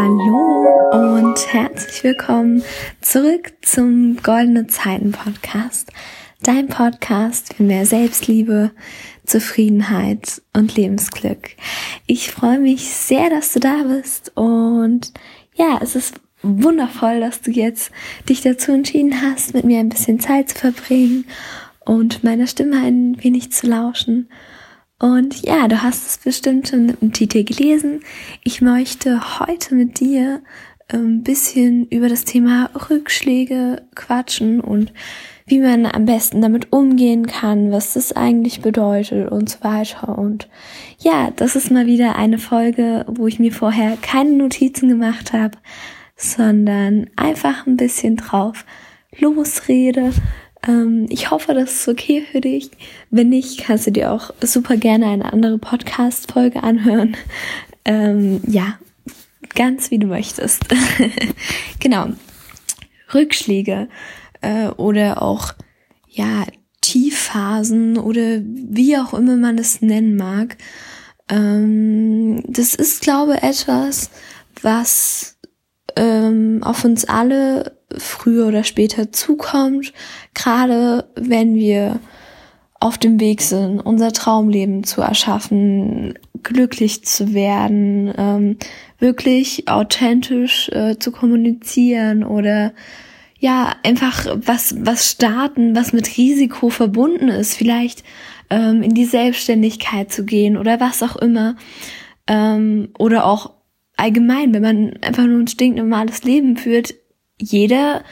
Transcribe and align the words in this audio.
Hallo 0.00 0.92
und 0.92 1.52
herzlich 1.52 2.04
willkommen 2.04 2.62
zurück 3.00 3.52
zum 3.62 4.16
Goldene 4.22 4.68
Zeiten 4.68 5.10
Podcast. 5.10 5.90
Dein 6.40 6.68
Podcast 6.68 7.54
für 7.54 7.64
mehr 7.64 7.84
Selbstliebe, 7.84 8.70
Zufriedenheit 9.26 10.40
und 10.52 10.76
Lebensglück. 10.76 11.50
Ich 12.06 12.30
freue 12.30 12.60
mich 12.60 12.88
sehr, 12.88 13.28
dass 13.28 13.52
du 13.52 13.58
da 13.58 13.82
bist 13.88 14.30
und 14.36 15.12
ja, 15.56 15.80
es 15.82 15.96
ist 15.96 16.20
wundervoll, 16.42 17.18
dass 17.18 17.40
du 17.40 17.50
jetzt 17.50 17.90
dich 18.28 18.40
dazu 18.40 18.70
entschieden 18.70 19.20
hast, 19.20 19.52
mit 19.52 19.64
mir 19.64 19.80
ein 19.80 19.88
bisschen 19.88 20.20
Zeit 20.20 20.50
zu 20.50 20.58
verbringen 20.58 21.24
und 21.84 22.22
meiner 22.22 22.46
Stimme 22.46 22.80
ein 22.80 23.16
wenig 23.24 23.50
zu 23.50 23.66
lauschen. 23.66 24.28
Und 25.00 25.42
ja, 25.42 25.68
du 25.68 25.82
hast 25.82 26.08
es 26.08 26.18
bestimmt 26.18 26.68
schon 26.68 26.96
im 27.00 27.12
Titel 27.12 27.44
gelesen. 27.44 28.00
Ich 28.42 28.60
möchte 28.60 29.38
heute 29.38 29.74
mit 29.76 30.00
dir 30.00 30.42
ein 30.88 31.00
ähm, 31.00 31.22
bisschen 31.22 31.86
über 31.86 32.08
das 32.08 32.24
Thema 32.24 32.70
Rückschläge 32.90 33.82
quatschen 33.94 34.60
und 34.60 34.92
wie 35.46 35.60
man 35.60 35.86
am 35.86 36.04
besten 36.04 36.42
damit 36.42 36.72
umgehen 36.72 37.26
kann, 37.26 37.70
was 37.70 37.94
das 37.94 38.12
eigentlich 38.12 38.60
bedeutet 38.60 39.30
und 39.30 39.48
so 39.48 39.58
weiter. 39.62 40.18
Und 40.18 40.48
ja, 40.98 41.30
das 41.36 41.56
ist 41.56 41.70
mal 41.70 41.86
wieder 41.86 42.16
eine 42.16 42.38
Folge, 42.38 43.04
wo 43.08 43.26
ich 43.26 43.38
mir 43.38 43.52
vorher 43.52 43.96
keine 44.02 44.32
Notizen 44.32 44.88
gemacht 44.88 45.32
habe, 45.32 45.56
sondern 46.16 47.08
einfach 47.16 47.66
ein 47.66 47.76
bisschen 47.76 48.16
drauf 48.16 48.64
losrede 49.16 50.12
ähm, 50.66 51.06
ich 51.08 51.30
hoffe, 51.30 51.54
das 51.54 51.72
ist 51.72 51.88
okay 51.88 52.24
für 52.30 52.40
dich. 52.40 52.70
Wenn 53.10 53.28
nicht, 53.28 53.60
kannst 53.60 53.86
du 53.86 53.92
dir 53.92 54.12
auch 54.12 54.32
super 54.40 54.76
gerne 54.76 55.06
eine 55.06 55.32
andere 55.32 55.58
Podcast-Folge 55.58 56.62
anhören. 56.62 57.16
Ähm, 57.84 58.40
ja, 58.46 58.78
ganz 59.54 59.90
wie 59.90 59.98
du 59.98 60.06
möchtest. 60.06 60.64
genau. 61.80 62.08
Rückschläge 63.14 63.88
äh, 64.40 64.68
oder 64.68 65.22
auch 65.22 65.54
ja 66.08 66.44
Tiefphasen 66.80 67.98
oder 67.98 68.40
wie 68.42 68.96
auch 68.98 69.14
immer 69.14 69.36
man 69.36 69.58
es 69.58 69.82
nennen 69.82 70.16
mag. 70.16 70.56
Ähm, 71.28 72.42
das 72.46 72.74
ist, 72.74 73.02
glaube 73.02 73.34
ich, 73.36 73.42
etwas, 73.42 74.10
was 74.62 75.38
ähm, 75.96 76.62
auf 76.62 76.84
uns 76.84 77.04
alle 77.04 77.78
früher 77.96 78.46
oder 78.46 78.64
später 78.64 79.12
zukommt, 79.12 79.92
gerade 80.38 81.08
wenn 81.14 81.54
wir 81.54 82.00
auf 82.80 82.96
dem 82.96 83.18
Weg 83.18 83.42
sind, 83.42 83.80
unser 83.80 84.12
Traumleben 84.12 84.84
zu 84.84 85.00
erschaffen, 85.00 86.14
glücklich 86.42 87.04
zu 87.04 87.34
werden, 87.34 88.12
ähm, 88.16 88.56
wirklich 88.98 89.68
authentisch 89.68 90.68
äh, 90.68 90.96
zu 90.98 91.10
kommunizieren 91.10 92.22
oder 92.22 92.72
ja, 93.40 93.74
einfach 93.84 94.26
was, 94.34 94.74
was 94.78 95.10
starten, 95.10 95.74
was 95.76 95.92
mit 95.92 96.16
Risiko 96.16 96.70
verbunden 96.70 97.28
ist, 97.28 97.54
vielleicht 97.54 98.04
ähm, 98.50 98.82
in 98.82 98.94
die 98.94 99.04
Selbstständigkeit 99.04 100.12
zu 100.12 100.24
gehen 100.24 100.56
oder 100.56 100.80
was 100.80 101.02
auch 101.02 101.16
immer. 101.16 101.56
Ähm, 102.26 102.90
oder 102.98 103.26
auch 103.26 103.54
allgemein, 103.96 104.54
wenn 104.54 104.62
man 104.62 104.96
einfach 105.02 105.24
nur 105.24 105.40
ein 105.40 105.48
stinknormales 105.48 106.22
Leben 106.24 106.56
führt, 106.56 106.94
jeder 107.40 108.02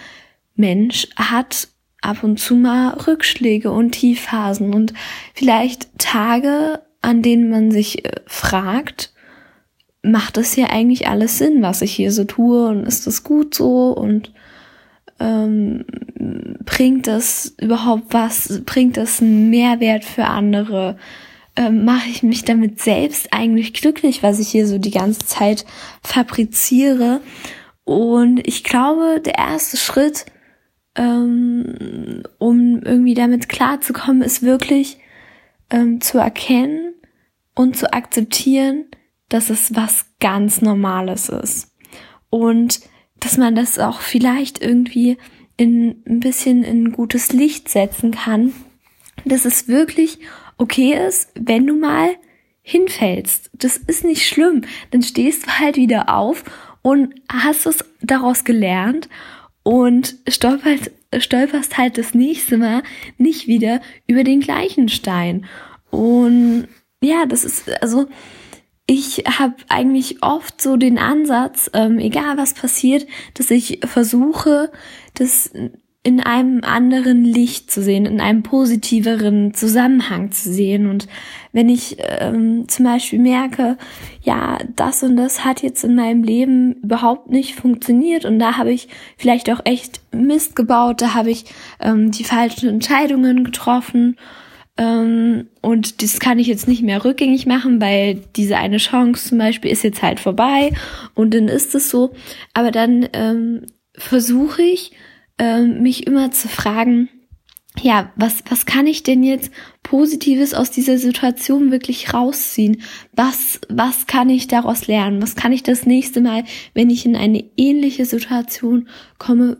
Mensch 0.55 1.09
hat 1.17 1.69
ab 2.07 2.23
und 2.23 2.39
zu 2.39 2.55
mal 2.55 2.91
Rückschläge 2.95 3.71
und 3.71 3.93
Tiefphasen 3.93 4.75
und 4.75 4.95
vielleicht 5.35 5.89
Tage, 5.99 6.81
an 7.03 7.23
denen 7.23 7.51
man 7.51 7.71
sich 7.71 8.05
äh, 8.05 8.21
fragt, 8.27 9.13
macht 10.03 10.37
das 10.37 10.53
hier 10.53 10.71
eigentlich 10.71 11.09
alles 11.09 11.39
Sinn, 11.39 11.63
was 11.63 11.83
ich 11.83 11.93
hier 11.93 12.13
so 12.13 12.25
tue 12.25 12.69
und 12.69 12.87
ist 12.87 13.07
das 13.07 13.25
gut 13.25 13.55
so 13.55 13.91
und 13.91 14.33
ähm, 15.19 15.85
bringt 16.65 17.07
das 17.07 17.55
überhaupt 17.61 18.13
was, 18.13 18.63
bringt 18.65 18.97
das 18.97 19.21
einen 19.21 19.51
Mehrwert 19.51 20.05
für 20.05 20.27
andere? 20.27 20.99
Ähm, 21.57 21.85
Mache 21.85 22.09
ich 22.11 22.23
mich 22.23 22.45
damit 22.45 22.81
selbst 22.81 23.33
eigentlich 23.33 23.73
glücklich, 23.73 24.23
was 24.23 24.39
ich 24.39 24.49
hier 24.49 24.67
so 24.67 24.79
die 24.79 24.91
ganze 24.91 25.27
Zeit 25.27 25.65
fabriziere? 26.03 27.21
Und 27.85 28.47
ich 28.47 28.65
glaube, 28.65 29.21
der 29.25 29.39
erste 29.39 29.77
Schritt, 29.77 30.27
ähm, 30.97 32.23
um 32.39 32.83
irgendwie 32.83 33.15
damit 33.15 33.49
klarzukommen, 33.49 34.23
ist 34.23 34.43
wirklich 34.43 34.99
ähm, 35.71 36.01
zu 36.01 36.19
erkennen 36.19 36.95
und 37.55 37.77
zu 37.77 37.93
akzeptieren, 37.93 38.87
dass 39.29 39.51
es 39.51 39.75
was 39.75 40.07
ganz 40.21 40.63
Normales 40.63 41.29
ist. 41.29 41.75
Und 42.31 42.81
dass 43.21 43.39
man 43.39 43.55
das 43.55 43.79
auch 43.79 44.01
vielleicht 44.01 44.63
irgendwie 44.63 45.17
in 45.57 46.03
ein 46.07 46.21
bisschen 46.21 46.65
in 46.65 46.93
gutes 46.93 47.33
Licht 47.33 47.69
setzen 47.69 48.13
kann, 48.13 48.53
dass 49.25 49.45
es 49.45 49.69
wirklich 49.69 50.19
okay 50.59 50.93
ist, 51.07 51.31
wenn 51.35 51.67
du 51.67 51.75
mal 51.75 52.11
hinfällst. 52.63 53.51
Das 53.55 53.77
ist 53.77 54.05
nicht 54.05 54.27
schlimm. 54.27 54.63
Dann 54.91 55.03
stehst 55.03 55.47
du 55.47 55.51
halt 55.59 55.77
wieder 55.77 56.15
auf 56.15 56.45
und 56.83 57.15
hast 57.31 57.67
es 57.67 57.85
daraus 58.03 58.45
gelernt 58.45 59.09
und 59.67 60.15
stolperst, 60.29 60.93
stolperst 61.19 61.77
halt 61.77 61.99
das 61.99 62.15
nächste 62.15 62.57
Mal 62.57 62.85
nicht 63.19 63.49
wieder 63.49 63.81
über 64.07 64.23
den 64.23 64.39
gleichen 64.39 64.89
Stein. 64.89 65.45
Und 65.91 66.69
ja, 67.03 67.27
das 67.27 67.45
ist, 67.45 67.83
also 67.83 68.07
ich 68.87 69.25
habe 69.27 69.57
eigentlich 69.69 70.23
oft 70.23 70.63
so 70.63 70.77
den 70.77 70.99
Ansatz, 70.99 71.69
ähm, 71.75 71.99
egal 71.99 72.37
was 72.37 72.55
passiert, 72.55 73.09
dass 73.35 73.51
ich 73.51 73.81
versuche, 73.85 74.71
das 75.15 75.51
in 76.07 76.21
einem 76.21 76.63
anderen 76.63 77.25
Licht 77.25 77.69
zu 77.69 77.83
sehen, 77.83 78.07
in 78.07 78.21
einem 78.21 78.45
positiveren 78.45 79.55
Zusammenhang 79.55 80.31
zu 80.31 80.53
sehen. 80.53 80.89
Und 80.89 81.09
wenn 81.53 81.69
ich 81.69 81.97
ähm, 82.21 82.69
zum 82.69 82.85
Beispiel 82.85 83.19
merke, 83.19 83.77
ja, 84.23 84.59
das 84.77 85.03
und 85.03 85.17
das 85.17 85.45
hat 85.45 85.65
jetzt 85.65 85.83
in 85.83 85.97
meinem 85.97 86.23
Leben 86.23 86.75
überhaupt 86.75 87.31
nicht 87.31 87.57
funktioniert 87.57 88.25
und 88.25 88.39
da 88.39 88.57
habe 88.57 88.73
ich 88.73 88.87
vielleicht 89.17 89.51
auch 89.51 89.59
echt 89.65 90.01
Mist 90.15 90.55
gebaut, 90.55 91.03
da 91.03 91.15
habe 91.15 91.33
ich 91.33 91.47
ähm, 91.81 92.13
die 92.13 92.23
falschen 92.23 92.69
Entscheidungen 92.69 93.43
getroffen 93.43 94.17
ähm, 94.77 95.49
und 95.61 96.05
das 96.05 96.21
kann 96.21 96.39
ich 96.39 96.47
jetzt 96.47 96.69
nicht 96.69 96.85
mehr 96.85 97.05
rückgängig 97.05 97.47
machen, 97.47 97.81
weil 97.81 98.23
diese 98.37 98.59
eine 98.59 98.77
Chance 98.77 99.31
zum 99.31 99.39
Beispiel 99.39 99.73
ist 99.73 99.83
jetzt 99.83 100.03
halt 100.03 100.21
vorbei 100.21 100.71
und 101.15 101.35
dann 101.35 101.49
ist 101.49 101.75
es 101.75 101.91
so. 101.91 102.13
Aber 102.55 102.71
dann 102.71 103.09
ähm, 103.13 103.67
versuche 103.99 104.63
ich, 104.63 104.93
ähm, 105.39 105.83
mich 105.83 106.07
immer 106.07 106.31
zu 106.31 106.49
fragen, 106.49 107.09
ja, 107.83 108.11
was, 108.17 108.43
was 108.49 108.65
kann 108.67 108.87
ich 108.87 109.03
denn 109.03 109.23
jetzt 109.23 109.51
Positives 109.83 110.55
aus 110.55 110.71
dieser 110.71 110.99
Situation 110.99 111.71
wirklich 111.71 112.15
rausziehen? 112.15 112.83
Was, 113.13 113.61
was 113.69 114.07
kann 114.07 114.31
ich 114.31 114.49
daraus 114.49 114.87
lernen? 114.87 115.21
Was 115.21 115.37
kann 115.37 115.53
ich 115.53 115.63
das 115.63 115.87
nächste 115.87 116.21
Mal, 116.21 116.45
wenn 116.75 116.91
ich 116.91 117.05
in 117.05 117.17
eine 117.17 117.45
ähnliche 117.57 118.07
Situation 118.07 118.89
komme, 119.19 119.59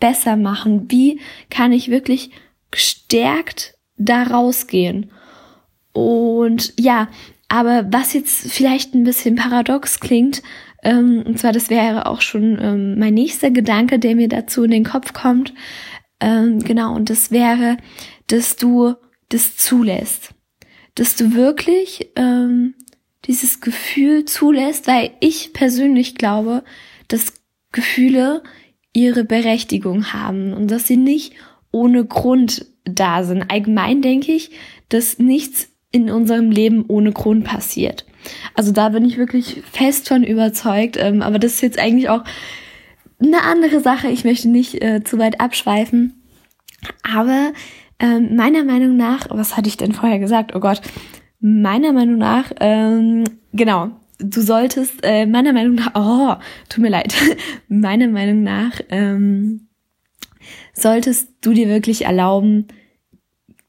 besser 0.00 0.36
machen? 0.36 0.90
Wie 0.90 1.20
kann 1.50 1.72
ich 1.72 1.90
wirklich 1.90 2.30
gestärkt 2.70 3.74
da 3.96 4.22
rausgehen? 4.22 5.10
Und 5.92 6.72
ja, 6.78 7.08
aber 7.48 7.86
was 7.90 8.12
jetzt 8.12 8.50
vielleicht 8.52 8.94
ein 8.94 9.04
bisschen 9.04 9.34
paradox 9.34 10.00
klingt, 10.00 10.42
ähm, 10.88 11.22
und 11.26 11.38
zwar, 11.38 11.52
das 11.52 11.68
wäre 11.68 12.06
auch 12.06 12.22
schon 12.22 12.58
ähm, 12.58 12.98
mein 12.98 13.12
nächster 13.12 13.50
Gedanke, 13.50 13.98
der 13.98 14.16
mir 14.16 14.28
dazu 14.28 14.64
in 14.64 14.70
den 14.70 14.84
Kopf 14.84 15.12
kommt. 15.12 15.52
Ähm, 16.18 16.60
genau, 16.60 16.94
und 16.94 17.10
das 17.10 17.30
wäre, 17.30 17.76
dass 18.28 18.56
du 18.56 18.94
das 19.28 19.58
zulässt. 19.58 20.34
Dass 20.94 21.14
du 21.14 21.34
wirklich 21.34 22.10
ähm, 22.16 22.74
dieses 23.26 23.60
Gefühl 23.60 24.24
zulässt, 24.24 24.86
weil 24.86 25.10
ich 25.20 25.52
persönlich 25.52 26.14
glaube, 26.14 26.64
dass 27.08 27.34
Gefühle 27.70 28.42
ihre 28.94 29.24
Berechtigung 29.24 30.14
haben 30.14 30.54
und 30.54 30.70
dass 30.70 30.86
sie 30.86 30.96
nicht 30.96 31.34
ohne 31.70 32.06
Grund 32.06 32.64
da 32.84 33.24
sind. 33.24 33.50
Allgemein 33.50 34.00
denke 34.00 34.32
ich, 34.32 34.52
dass 34.88 35.18
nichts 35.18 35.68
in 35.92 36.08
unserem 36.08 36.50
Leben 36.50 36.86
ohne 36.88 37.12
Grund 37.12 37.44
passiert. 37.44 38.06
Also 38.54 38.72
da 38.72 38.90
bin 38.90 39.04
ich 39.04 39.18
wirklich 39.18 39.62
fest 39.70 40.08
von 40.08 40.24
überzeugt. 40.24 40.96
Ähm, 40.98 41.22
aber 41.22 41.38
das 41.38 41.54
ist 41.54 41.60
jetzt 41.60 41.78
eigentlich 41.78 42.08
auch 42.08 42.24
eine 43.20 43.42
andere 43.42 43.80
Sache. 43.80 44.08
Ich 44.08 44.24
möchte 44.24 44.48
nicht 44.48 44.82
äh, 44.82 45.02
zu 45.04 45.18
weit 45.18 45.40
abschweifen. 45.40 46.14
Aber 47.02 47.52
ähm, 47.98 48.36
meiner 48.36 48.64
Meinung 48.64 48.96
nach, 48.96 49.26
was 49.30 49.56
hatte 49.56 49.68
ich 49.68 49.76
denn 49.76 49.92
vorher 49.92 50.18
gesagt? 50.18 50.54
Oh 50.54 50.60
Gott. 50.60 50.80
Meiner 51.40 51.92
Meinung 51.92 52.18
nach, 52.18 52.50
ähm, 52.58 53.22
genau, 53.52 53.90
du 54.18 54.40
solltest, 54.40 55.04
äh, 55.04 55.26
meiner 55.26 55.52
Meinung 55.52 55.76
nach, 55.76 55.92
oh, 55.94 56.42
tut 56.68 56.82
mir 56.82 56.90
leid, 56.90 57.14
meiner 57.68 58.08
Meinung 58.08 58.42
nach, 58.42 58.80
ähm, 58.88 59.68
solltest 60.72 61.28
du 61.40 61.52
dir 61.52 61.68
wirklich 61.68 62.04
erlauben, 62.04 62.66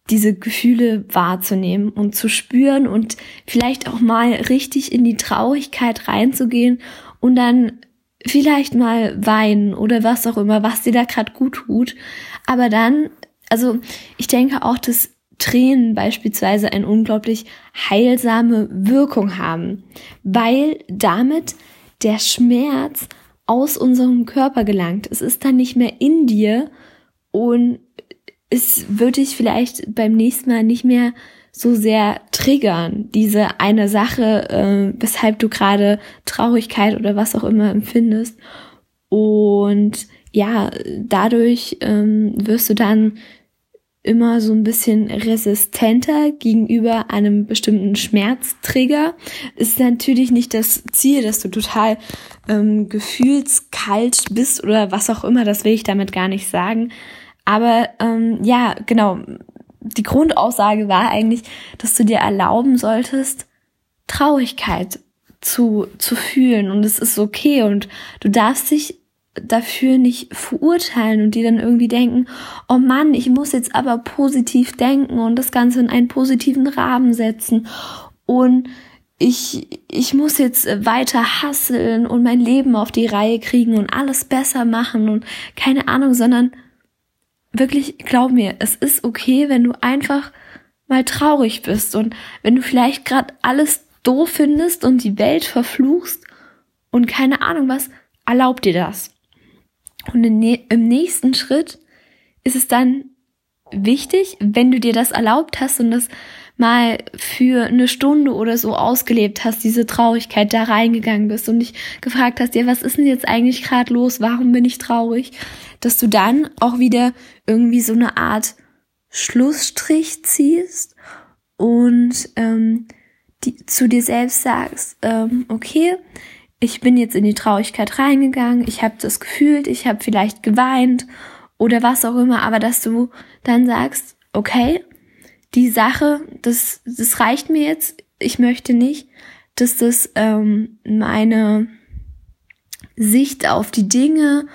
diese 0.10 0.34
Gefühle 0.34 1.06
wahrzunehmen 1.12 1.90
und 1.90 2.16
zu 2.16 2.30
spüren 2.30 2.88
und 2.88 3.18
vielleicht 3.48 3.88
auch 3.88 4.00
mal 4.00 4.32
richtig 4.34 4.92
in 4.92 5.04
die 5.04 5.18
Traurigkeit 5.18 6.08
reinzugehen 6.08 6.80
und 7.20 7.36
dann 7.36 7.80
vielleicht 8.26 8.76
mal 8.76 9.26
weinen 9.26 9.74
oder 9.74 10.04
was 10.04 10.28
auch 10.28 10.38
immer, 10.38 10.64
was 10.64 10.82
dir 10.82 10.94
da 10.94 11.04
gerade 11.04 11.34
gut 11.34 11.54
tut. 11.54 11.96
Aber 12.46 12.70
dann, 12.70 13.10
also 13.50 13.80
ich 14.18 14.28
denke 14.28 14.64
auch, 14.64 14.78
dass 14.78 15.12
Tränen 15.38 15.96
beispielsweise 15.96 16.74
eine 16.74 16.88
unglaublich 16.88 17.46
heilsame 17.90 18.68
Wirkung 18.72 19.38
haben, 19.38 19.84
weil 20.24 20.80
damit 20.90 21.56
der 22.04 22.20
Schmerz 22.20 23.08
aus 23.46 23.78
unserem 23.78 24.26
Körper 24.26 24.64
gelangt. 24.64 25.08
Es 25.10 25.22
ist 25.22 25.44
dann 25.44 25.56
nicht 25.56 25.76
mehr 25.76 25.94
in 26.00 26.28
dir 26.28 26.70
und 27.32 27.80
es 28.50 28.86
wird 28.90 29.18
dich 29.18 29.36
vielleicht 29.36 29.94
beim 29.94 30.14
nächsten 30.14 30.50
Mal 30.50 30.64
nicht 30.64 30.84
mehr 30.84 31.14
so 31.52 31.76
sehr 31.76 32.22
triggern, 32.32 33.10
diese 33.14 33.60
eine 33.60 33.90
Sache, 33.90 34.50
äh, 34.50 34.94
weshalb 35.00 35.40
du 35.40 35.50
gerade 35.50 36.00
Traurigkeit 36.26 36.98
oder 36.98 37.16
was 37.16 37.36
auch 37.36 37.44
immer 37.44 37.70
empfindest. 37.72 38.38
Und 39.10 40.08
ja, 40.32 40.70
dadurch 41.00 41.78
ähm, 41.82 42.34
wirst 42.38 42.70
du 42.70 42.76
dann 42.76 43.14
immer 44.02 44.40
so 44.40 44.54
ein 44.54 44.64
bisschen 44.64 45.12
resistenter 45.12 46.32
gegenüber 46.32 47.12
einem 47.12 47.46
bestimmten 47.46 47.96
Schmerztrigger. 47.96 49.16
Ist 49.56 49.80
natürlich 49.80 50.32
nicht 50.32 50.54
das 50.54 50.84
Ziel, 50.92 51.22
dass 51.22 51.40
du 51.40 51.50
total 51.50 51.98
ähm, 52.48 52.88
gefühlskalt 52.88 54.26
bist 54.32 54.64
oder 54.64 54.92
was 54.92 55.10
auch 55.10 55.24
immer, 55.24 55.44
das 55.44 55.66
will 55.66 55.74
ich 55.74 55.84
damit 55.84 56.14
gar 56.14 56.28
nicht 56.28 56.48
sagen. 56.48 56.92
Aber 57.50 57.90
ähm, 57.98 58.44
ja, 58.44 58.76
genau, 58.86 59.18
die 59.80 60.04
Grundaussage 60.04 60.88
war 60.88 61.10
eigentlich, 61.10 61.42
dass 61.80 61.96
du 61.96 62.06
dir 62.06 62.18
erlauben 62.18 62.78
solltest, 62.78 63.48
Traurigkeit 64.06 65.00
zu, 65.42 65.88
zu 65.98 66.16
fühlen. 66.16 66.70
Und 66.70 66.86
es 66.86 67.00
ist 67.00 67.18
okay. 67.18 67.64
Und 67.64 67.90
du 68.20 68.30
darfst 68.30 68.70
dich 68.70 69.00
dafür 69.34 69.98
nicht 69.98 70.36
verurteilen 70.36 71.24
und 71.24 71.32
die 71.34 71.42
dann 71.42 71.58
irgendwie 71.58 71.88
denken, 71.88 72.28
oh 72.68 72.78
Mann, 72.78 73.16
ich 73.16 73.32
muss 73.32 73.52
jetzt 73.52 73.74
aber 73.74 73.98
positiv 73.98 74.78
denken 74.78 75.18
und 75.18 75.36
das 75.36 75.52
Ganze 75.52 75.80
in 75.80 75.90
einen 75.90 76.08
positiven 76.08 76.68
Rahmen 76.68 77.16
setzen. 77.16 77.66
Und 78.28 78.70
ich, 79.18 79.82
ich 79.90 80.14
muss 80.14 80.38
jetzt 80.38 80.68
weiter 80.86 81.42
hasseln 81.42 82.06
und 82.06 82.22
mein 82.22 82.42
Leben 82.42 82.76
auf 82.76 82.92
die 82.92 83.08
Reihe 83.08 83.40
kriegen 83.40 83.76
und 83.76 83.92
alles 83.92 84.26
besser 84.26 84.66
machen 84.66 85.10
und 85.10 85.26
keine 85.56 85.88
Ahnung, 85.88 86.14
sondern 86.14 86.52
wirklich, 87.52 87.98
glaub 87.98 88.32
mir, 88.32 88.56
es 88.60 88.76
ist 88.76 89.04
okay, 89.04 89.50
wenn 89.50 89.64
du 89.64 89.74
einfach 89.82 90.32
mal 90.88 91.04
traurig 91.04 91.62
bist 91.62 91.96
und 91.96 92.16
wenn 92.42 92.56
du 92.56 92.62
vielleicht 92.62 93.06
gerade 93.06 93.34
alles 93.42 93.88
doof 94.04 94.30
findest 94.30 94.86
und 94.86 95.04
die 95.04 95.18
Welt 95.20 95.46
verfluchst 95.46 96.24
und 96.92 97.08
keine 97.08 97.42
Ahnung 97.42 97.68
was, 97.68 97.90
erlaub 98.26 98.62
dir 98.62 98.74
das. 98.74 99.14
Und 100.14 100.24
im 100.24 100.88
nächsten 100.88 101.34
Schritt 101.34 101.80
ist 102.44 102.56
es 102.56 102.68
dann 102.68 103.06
wichtig, 103.72 104.38
wenn 104.40 104.72
du 104.72 104.80
dir 104.80 104.94
das 104.94 105.12
erlaubt 105.12 105.60
hast 105.60 105.80
und 105.80 105.92
das 105.92 106.08
mal 106.60 106.98
für 107.16 107.66
eine 107.66 107.88
Stunde 107.88 108.34
oder 108.34 108.58
so 108.58 108.76
ausgelebt 108.76 109.46
hast, 109.46 109.64
diese 109.64 109.86
Traurigkeit 109.86 110.54
da 110.54 110.64
reingegangen 110.64 111.28
bist 111.28 111.50
und 111.50 111.60
dich 111.60 111.74
gefragt 112.02 112.40
hast, 112.40 112.56
ja, 112.56 112.66
was 112.66 112.82
ist 112.82 112.98
denn 112.98 113.08
jetzt 113.08 113.28
eigentlich 113.28 113.64
gerade 113.64 113.94
los? 113.94 114.20
Warum 114.20 114.52
bin 114.52 114.66
ich 114.66 114.78
traurig? 114.78 115.32
Dass 115.80 115.98
du 115.98 116.08
dann 116.08 116.50
auch 116.60 116.80
wieder 116.80 117.14
irgendwie 117.48 117.82
so 117.82 117.94
eine 117.94 118.18
Art 118.18 118.56
Schlussstrich 119.10 120.24
ziehst 120.24 120.96
und 121.58 122.30
ähm, 122.36 122.88
die, 123.44 123.66
zu 123.66 123.88
dir 123.88 124.04
selbst 124.04 124.44
sagst, 124.44 124.98
ähm, 125.02 125.46
okay, 125.48 125.96
ich 126.60 126.82
bin 126.82 126.98
jetzt 126.98 127.16
in 127.16 127.24
die 127.24 127.34
Traurigkeit 127.34 128.00
reingegangen, 128.00 128.68
ich 128.68 128.84
habe 128.84 128.96
das 129.00 129.20
gefühlt, 129.20 129.68
ich 129.68 129.88
habe 129.88 130.04
vielleicht 130.04 130.44
geweint 130.44 131.08
oder 131.58 131.82
was 131.82 132.06
auch 132.06 132.16
immer, 132.18 132.42
aber 132.42 132.60
dass 132.60 132.82
du 132.82 133.10
dann 133.44 133.66
sagst, 133.66 134.18
okay, 134.34 134.84
die 135.56 135.70
Sache, 135.70 136.22
das, 136.42 136.82
das 136.86 137.20
reicht 137.20 137.50
mir 137.50 137.64
jetzt, 137.64 138.04
ich 138.20 138.40
möchte 138.40 138.74
nicht, 138.74 139.08
dass 139.56 139.78
das 139.78 140.12
ähm, 140.16 140.80
meine 140.84 141.68
Sicht 142.96 143.50
auf 143.50 143.72
die 143.72 143.88
Dinge 143.88 144.46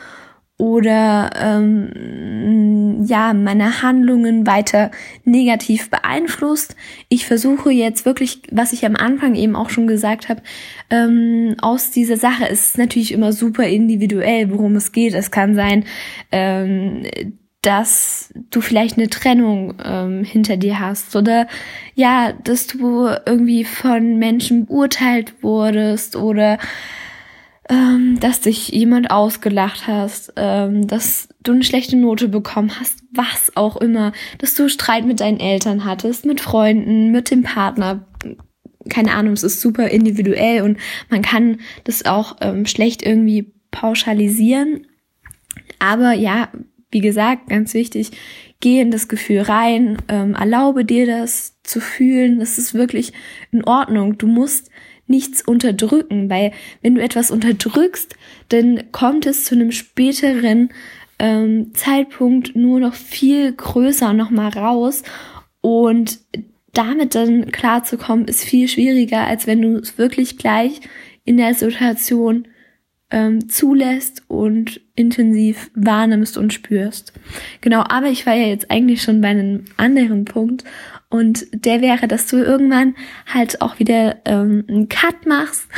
oder 0.57 1.31
ähm, 1.35 3.05
ja 3.07 3.35
meine 3.35 3.83
Handlungen 3.83 4.47
weiter 4.47 4.93
negativ 5.25 5.91
beeinflusst. 5.91 6.77
Ich 7.09 7.27
versuche 7.27 7.73
jetzt 7.73 8.07
wirklich, 8.07 8.43
was 8.53 8.73
ich 8.73 8.87
am 8.87 8.95
Anfang 8.95 9.35
eben 9.35 9.57
auch 9.57 9.69
schon 9.69 9.89
gesagt 9.89 10.29
habe, 10.29 10.43
ähm, 10.91 11.57
aus 11.61 11.91
dieser 11.91 12.17
Sache 12.17 12.47
ist 12.47 12.79
natürlich 12.79 13.13
immer 13.13 13.33
super 13.33 13.67
individuell, 13.67 14.51
worum 14.51 14.77
es 14.77 14.93
geht. 14.93 15.15
Es 15.15 15.33
kann 15.33 15.57
sein, 15.57 15.85
ähm, 16.31 17.03
dass 17.65 18.31
du 18.51 18.61
vielleicht 18.61 18.99
eine 18.99 19.09
Trennung 19.09 19.75
ähm, 19.83 20.23
hinter 20.23 20.59
dir 20.59 20.81
hast 20.81 21.17
oder 21.17 21.49
ja, 21.95 22.33
dass 22.33 22.67
du 22.67 23.09
irgendwie 23.25 23.65
von 23.65 24.19
Menschen 24.19 24.67
beurteilt 24.67 25.43
wurdest 25.43 26.15
oder 26.15 26.59
ähm, 27.71 28.21
dass 28.21 28.41
dich 28.41 28.69
jemand 28.69 29.11
ausgelacht 29.11 29.87
hast, 29.87 30.35
ähm, 30.37 30.87
dass 30.87 31.31
du 31.43 31.53
eine 31.53 31.65
schlechte 31.65 31.97
Note 31.97 32.29
bekommen 32.29 32.79
hast, 32.79 32.99
was 33.13 33.57
auch 33.57 33.79
immer, 33.79 34.13
dass 34.37 34.55
du 34.55 34.69
Streit 34.69 35.07
mit 35.07 35.21
deinen 35.21 35.41
Eltern 35.41 35.87
hattest, 35.87 36.27
mit 36.27 36.43
Freunden, 36.43 37.13
mit 37.13 37.31
dem 37.31 37.45
Partner. 37.45 38.07
Keine 38.91 39.15
Ahnung, 39.15 39.33
es 39.33 39.43
ist 39.43 39.63
super 39.63 39.89
individuell 39.89 40.61
und 40.61 40.77
man 41.09 41.23
kann 41.23 41.61
das 41.85 42.05
auch 42.05 42.37
ähm, 42.43 42.67
schlecht 42.67 43.03
irgendwie 43.03 43.55
pauschalisieren. 43.71 44.87
Aber 45.79 46.13
ja, 46.13 46.51
wie 46.95 47.01
gesagt, 47.01 47.49
ganz 47.49 47.75
wichtig, 47.75 48.13
geh 48.61 48.81
in 48.81 48.91
das 48.91 49.09
Gefühl 49.09 49.41
rein, 49.41 49.99
ähm, 50.09 50.35
erlaube 50.35 50.85
dir 50.85 51.07
das 51.07 51.61
zu 51.65 51.81
fühlen. 51.81 52.39
Das 52.39 52.57
ist 52.57 52.73
wirklich 52.73 53.13
in 53.51 53.65
Ordnung. 53.65 54.17
Du 54.17 54.27
musst 54.27 54.71
nichts 55.07 55.43
unterdrücken, 55.43 56.31
weil 56.31 56.53
wenn 56.81 56.95
du 56.95 57.03
etwas 57.03 57.31
unterdrückst, 57.31 58.15
dann 58.49 58.91
kommt 58.93 59.27
es 59.27 59.45
zu 59.45 59.55
einem 59.55 59.73
späteren 59.73 60.71
ähm, 61.19 61.75
Zeitpunkt 61.75 62.57
nur 62.57 62.81
noch 62.81 62.95
viel 62.95 63.53
größer 63.53 64.13
nochmal 64.15 64.51
raus 64.51 65.03
und 65.61 66.21
damit 66.73 67.15
dann 67.15 67.53
klarzukommen 67.53 68.27
ist 68.27 68.45
viel 68.45 68.69
schwieriger, 68.69 69.27
als 69.27 69.47
wenn 69.47 69.63
du 69.63 69.77
es 69.79 69.99
wirklich 69.99 70.39
gleich 70.39 70.81
in 71.25 71.37
der 71.37 71.55
Situation 71.55 72.49
ähm, 73.11 73.49
zulässt 73.49 74.23
und 74.29 74.81
intensiv 74.97 75.71
wahrnimmst 75.75 76.39
und 76.39 76.53
spürst. 76.53 77.13
Genau, 77.61 77.85
aber 77.89 78.09
ich 78.09 78.27
war 78.27 78.35
ja 78.35 78.47
jetzt 78.47 78.71
eigentlich 78.71 79.03
schon 79.03 79.21
bei 79.21 79.29
einem 79.29 79.65
anderen 79.77 80.25
Punkt 80.25 80.65
und 81.11 81.47
der 81.53 81.81
wäre, 81.81 82.09
dass 82.09 82.27
du 82.27 82.39
irgendwann 82.39 82.95
halt 83.33 83.61
auch 83.61 83.79
wieder 83.79 84.17
ähm, 84.25 84.65
einen 84.69 84.89
Cut 84.89 85.27
machst 85.27 85.69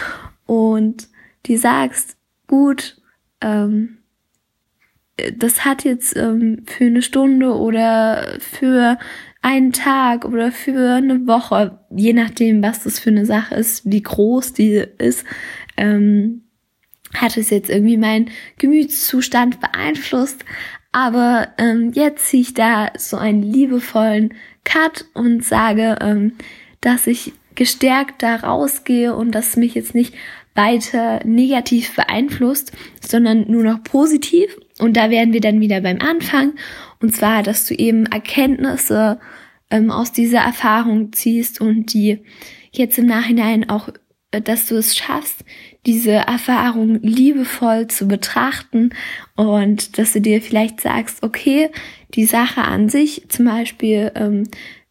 und 0.47 1.09
die 1.47 1.57
sagst, 1.57 2.17
gut, 2.47 2.97
ähm, 3.41 3.99
das 5.37 5.65
hat 5.65 5.85
jetzt 5.85 6.17
ähm, 6.17 6.63
für 6.67 6.87
eine 6.87 7.03
Stunde 7.03 7.55
oder 7.55 8.39
für 8.39 8.99
einen 9.43 9.73
Tag 9.73 10.25
oder 10.25 10.53
für 10.53 10.97
eine 10.97 11.27
Woche, 11.27 11.79
je 11.91 12.13
nachdem, 12.13 12.63
was 12.63 12.85
das 12.85 12.99
für 12.99 13.11
eine 13.11 13.27
Sache 13.27 13.55
ist, 13.55 13.89
wie 13.91 14.03
groß 14.03 14.55
die 14.55 14.85
ist, 14.99 15.25
ähm, 15.77 16.46
hat 17.15 17.37
es 17.37 17.51
jetzt 17.51 17.71
irgendwie 17.71 17.97
meinen 17.97 18.31
Gemütszustand 18.59 19.61
beeinflusst. 19.61 20.45
Aber 20.93 21.49
ähm, 21.59 21.93
jetzt 21.95 22.27
ziehe 22.27 22.43
ich 22.43 22.55
da 22.55 22.91
so 22.97 23.17
einen 23.17 23.43
liebevollen 23.43 24.35
Cut 24.65 25.05
und 25.15 25.45
sage, 25.45 25.97
ähm, 26.01 26.33
dass 26.81 27.07
ich 27.07 27.33
gestärkt 27.55 28.23
da 28.23 28.37
rausgehe 28.37 29.15
und 29.15 29.33
dass 29.33 29.57
mich 29.57 29.75
jetzt 29.75 29.95
nicht 29.95 30.15
weiter 30.55 31.21
negativ 31.25 31.95
beeinflusst, 31.95 32.73
sondern 33.01 33.51
nur 33.51 33.63
noch 33.63 33.83
positiv. 33.83 34.57
Und 34.79 34.97
da 34.97 35.11
wären 35.11 35.33
wir 35.33 35.41
dann 35.41 35.61
wieder 35.61 35.81
beim 35.81 36.01
Anfang. 36.01 36.55
Und 37.01 37.15
zwar, 37.15 37.43
dass 37.43 37.67
du 37.67 37.75
eben 37.75 38.07
Erkenntnisse 38.07 39.21
ähm, 39.71 39.91
aus 39.91 40.13
dieser 40.13 40.41
Erfahrung 40.41 41.13
ziehst 41.13 41.61
und 41.61 41.93
die 41.93 42.21
jetzt 42.73 42.99
im 42.99 43.07
Nachhinein 43.07 43.69
auch, 43.69 43.89
dass 44.31 44.67
du 44.67 44.77
es 44.77 44.97
schaffst, 44.97 45.45
diese 45.87 46.13
Erfahrung 46.13 47.01
liebevoll 47.03 47.87
zu 47.87 48.09
betrachten 48.09 48.91
und 49.37 49.99
dass 49.99 50.13
du 50.13 50.21
dir 50.21 50.43
vielleicht 50.43 50.81
sagst, 50.81 51.23
okay, 51.23 51.71
die 52.15 52.27
Sache 52.27 52.63
an 52.63 52.89
sich, 52.89 53.29
zum 53.29 53.47
Beispiel, 53.47 54.11
ähm, 54.15 54.45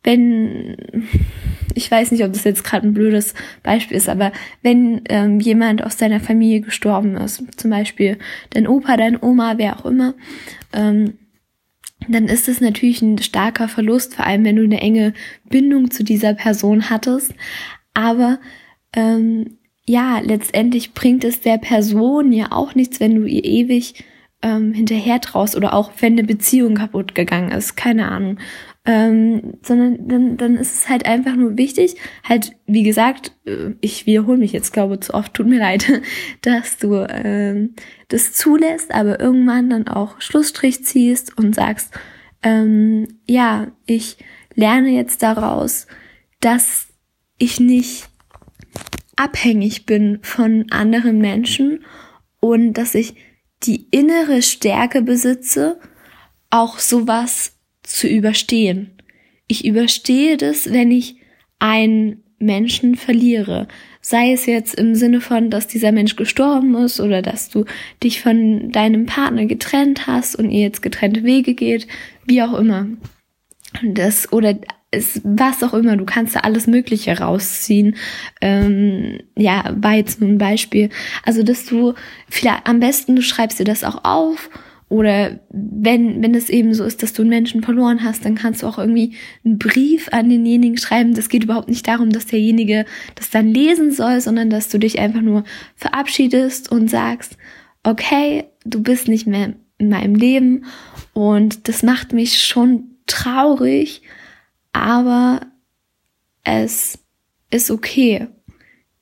wenn, 0.03 0.77
ich 1.73 1.89
weiß 1.89 2.11
nicht, 2.11 2.23
ob 2.23 2.31
das 2.31 2.43
jetzt 2.43 2.63
gerade 2.63 2.87
ein 2.87 2.93
blödes 2.93 3.33
Beispiel 3.63 3.97
ist, 3.97 4.07
aber 4.07 4.31
wenn 4.61 5.01
ähm, 5.09 5.39
jemand 5.39 5.83
aus 5.83 5.97
deiner 5.97 6.19
Familie 6.19 6.61
gestorben 6.61 7.17
ist, 7.17 7.43
zum 7.57 7.71
Beispiel 7.71 8.17
dein 8.51 8.67
Opa, 8.67 8.95
deine 8.95 9.21
Oma, 9.21 9.55
wer 9.57 9.79
auch 9.79 9.85
immer, 9.85 10.13
ähm, 10.71 11.15
dann 12.07 12.25
ist 12.25 12.47
es 12.47 12.61
natürlich 12.61 13.01
ein 13.01 13.17
starker 13.17 13.67
Verlust, 13.67 14.15
vor 14.15 14.27
allem 14.27 14.45
wenn 14.45 14.57
du 14.57 14.63
eine 14.63 14.79
enge 14.79 15.13
Bindung 15.49 15.89
zu 15.89 16.03
dieser 16.03 16.35
Person 16.35 16.89
hattest. 16.89 17.33
Aber 17.95 18.39
ähm, 18.95 19.57
ja, 19.87 20.19
letztendlich 20.19 20.93
bringt 20.93 21.23
es 21.23 21.41
der 21.41 21.57
Person 21.57 22.31
ja 22.31 22.51
auch 22.51 22.73
nichts, 22.73 22.99
wenn 22.99 23.15
du 23.15 23.25
ihr 23.25 23.43
ewig 23.43 24.03
ähm, 24.41 24.73
hinterher 24.73 25.21
traust 25.21 25.55
oder 25.55 25.73
auch 25.73 25.91
wenn 25.99 26.13
eine 26.13 26.23
Beziehung 26.23 26.75
kaputt 26.75 27.15
gegangen 27.15 27.51
ist, 27.51 27.75
keine 27.75 28.09
Ahnung. 28.09 28.39
Ähm, 28.87 29.55
sondern 29.63 30.07
dann, 30.07 30.37
dann 30.37 30.57
ist 30.57 30.75
es 30.75 30.89
halt 30.89 31.07
einfach 31.07 31.35
nur 31.35 31.57
wichtig, 31.57 31.95
halt, 32.23 32.55
wie 32.67 32.83
gesagt, 32.83 33.31
äh, 33.45 33.71
ich 33.81 34.05
wiederhole 34.05 34.37
mich 34.37 34.51
jetzt, 34.51 34.73
glaube 34.73 34.99
zu 34.99 35.15
oft, 35.15 35.33
tut 35.33 35.47
mir 35.47 35.57
leid, 35.57 35.91
dass 36.41 36.77
du 36.77 37.07
ähm, 37.09 37.73
das 38.09 38.33
zulässt, 38.33 38.93
aber 38.93 39.19
irgendwann 39.19 39.71
dann 39.71 39.87
auch 39.87 40.21
Schlussstrich 40.21 40.85
ziehst 40.85 41.35
und 41.35 41.55
sagst, 41.55 41.95
ähm, 42.43 43.07
ja, 43.27 43.71
ich 43.87 44.17
lerne 44.53 44.89
jetzt 44.89 45.23
daraus, 45.23 45.87
dass 46.39 46.87
ich 47.39 47.59
nicht 47.59 48.07
abhängig 49.15 49.85
bin 49.85 50.19
von 50.21 50.67
anderen 50.71 51.19
Menschen 51.19 51.83
und 52.39 52.73
dass 52.73 52.95
ich 52.95 53.15
die 53.63 53.87
innere 53.91 54.41
Stärke 54.41 55.01
besitze, 55.01 55.79
auch 56.49 56.79
sowas 56.79 57.57
zu 57.83 58.07
überstehen. 58.07 58.91
Ich 59.47 59.65
überstehe 59.65 60.37
das, 60.37 60.71
wenn 60.71 60.91
ich 60.91 61.17
einen 61.59 62.23
Menschen 62.39 62.95
verliere. 62.95 63.67
Sei 64.01 64.33
es 64.33 64.45
jetzt 64.45 64.75
im 64.75 64.95
Sinne 64.95 65.21
von, 65.21 65.49
dass 65.49 65.67
dieser 65.67 65.91
Mensch 65.91 66.15
gestorben 66.15 66.75
ist 66.75 66.99
oder 66.99 67.21
dass 67.21 67.49
du 67.49 67.65
dich 68.03 68.21
von 68.21 68.71
deinem 68.71 69.05
Partner 69.05 69.45
getrennt 69.45 70.05
hast 70.07 70.35
und 70.35 70.51
ihr 70.51 70.61
jetzt 70.61 70.81
getrennte 70.81 71.23
Wege 71.23 71.53
geht, 71.53 71.87
wie 72.25 72.41
auch 72.43 72.53
immer. 72.53 72.87
Das 73.83 74.31
oder 74.31 74.55
es, 74.91 75.21
was 75.23 75.63
auch 75.63 75.73
immer, 75.73 75.97
du 75.97 76.05
kannst 76.05 76.35
da 76.35 76.41
alles 76.41 76.67
Mögliche 76.67 77.19
rausziehen. 77.19 77.95
Ähm, 78.41 79.19
ja, 79.37 79.75
war 79.75 79.93
jetzt 79.93 80.21
nur 80.21 80.29
ein 80.29 80.37
Beispiel. 80.37 80.89
Also, 81.23 81.43
dass 81.43 81.65
du 81.65 81.93
vielleicht 82.29 82.67
am 82.67 82.79
besten 82.79 83.15
du 83.15 83.21
schreibst 83.21 83.59
dir 83.59 83.65
das 83.65 83.83
auch 83.83 84.03
auf 84.03 84.49
oder 84.87 85.39
wenn, 85.49 86.21
wenn 86.21 86.35
es 86.35 86.49
eben 86.49 86.73
so 86.73 86.83
ist, 86.83 87.01
dass 87.01 87.13
du 87.13 87.23
einen 87.23 87.29
Menschen 87.29 87.63
verloren 87.63 88.03
hast, 88.03 88.23
dann 88.23 88.35
kannst 88.35 88.61
du 88.61 88.67
auch 88.67 88.77
irgendwie 88.77 89.15
einen 89.43 89.57
Brief 89.57 90.09
an 90.11 90.29
denjenigen 90.29 90.77
schreiben. 90.77 91.15
Das 91.15 91.29
geht 91.29 91.43
überhaupt 91.43 91.69
nicht 91.69 91.87
darum, 91.87 92.11
dass 92.11 92.27
derjenige 92.27 92.85
das 93.15 93.31
dann 93.31 93.47
lesen 93.47 93.91
soll, 93.91 94.21
sondern 94.21 94.49
dass 94.51 94.69
du 94.69 94.77
dich 94.77 94.99
einfach 94.99 95.21
nur 95.21 95.43
verabschiedest 95.75 96.71
und 96.71 96.89
sagst, 96.89 97.37
okay, 97.83 98.45
du 98.63 98.81
bist 98.83 99.07
nicht 99.07 99.25
mehr 99.25 99.55
in 99.79 99.89
meinem 99.89 100.15
Leben 100.15 100.65
und 101.13 101.67
das 101.67 101.81
macht 101.81 102.13
mich 102.13 102.43
schon 102.43 102.91
traurig, 103.07 104.03
aber 104.75 105.41
es 106.43 106.99
ist 107.49 107.71
okay. 107.71 108.27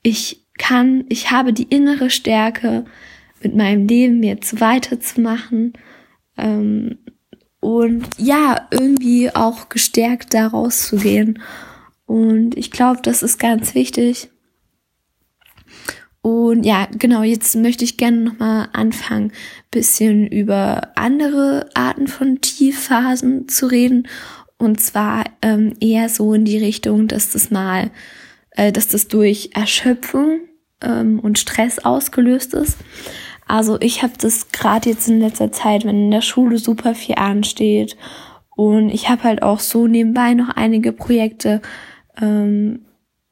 Ich 0.02 0.46
kann, 0.56 1.04
ich 1.08 1.30
habe 1.30 1.52
die 1.52 1.64
innere 1.64 2.10
Stärke, 2.10 2.84
mit 3.42 3.54
meinem 3.54 3.86
Leben 3.86 4.22
jetzt 4.22 4.60
weiterzumachen 4.60 5.74
ähm, 6.38 6.98
und 7.60 8.06
ja, 8.16 8.68
irgendwie 8.70 9.34
auch 9.34 9.68
gestärkt 9.68 10.32
da 10.32 10.46
rauszugehen. 10.46 11.42
Und 12.06 12.56
ich 12.56 12.70
glaube, 12.70 13.00
das 13.02 13.22
ist 13.22 13.38
ganz 13.38 13.74
wichtig. 13.74 14.30
Und 16.22 16.64
ja, 16.64 16.88
genau, 16.98 17.22
jetzt 17.22 17.54
möchte 17.54 17.84
ich 17.84 17.98
gerne 17.98 18.18
nochmal 18.18 18.68
anfangen, 18.72 19.32
bisschen 19.70 20.26
über 20.26 20.92
andere 20.94 21.68
Arten 21.74 22.06
von 22.06 22.40
Tiefphasen 22.40 23.48
zu 23.48 23.66
reden 23.66 24.08
und 24.64 24.80
zwar 24.80 25.24
ähm, 25.42 25.74
eher 25.80 26.08
so 26.08 26.34
in 26.34 26.44
die 26.44 26.58
Richtung, 26.58 27.08
dass 27.08 27.30
das 27.30 27.50
mal, 27.50 27.90
äh, 28.50 28.72
dass 28.72 28.88
das 28.88 29.08
durch 29.08 29.50
Erschöpfung 29.54 30.40
ähm, 30.82 31.20
und 31.20 31.38
Stress 31.38 31.78
ausgelöst 31.78 32.54
ist. 32.54 32.78
Also 33.46 33.78
ich 33.80 34.02
habe 34.02 34.14
das 34.18 34.50
gerade 34.52 34.90
jetzt 34.90 35.08
in 35.08 35.20
letzter 35.20 35.52
Zeit, 35.52 35.84
wenn 35.84 36.04
in 36.06 36.10
der 36.10 36.22
Schule 36.22 36.58
super 36.58 36.94
viel 36.94 37.16
ansteht 37.16 37.96
und 38.56 38.90
ich 38.90 39.08
habe 39.08 39.24
halt 39.24 39.42
auch 39.42 39.60
so 39.60 39.86
nebenbei 39.86 40.34
noch 40.34 40.50
einige 40.50 40.92
Projekte 40.92 41.60
ähm, 42.20 42.86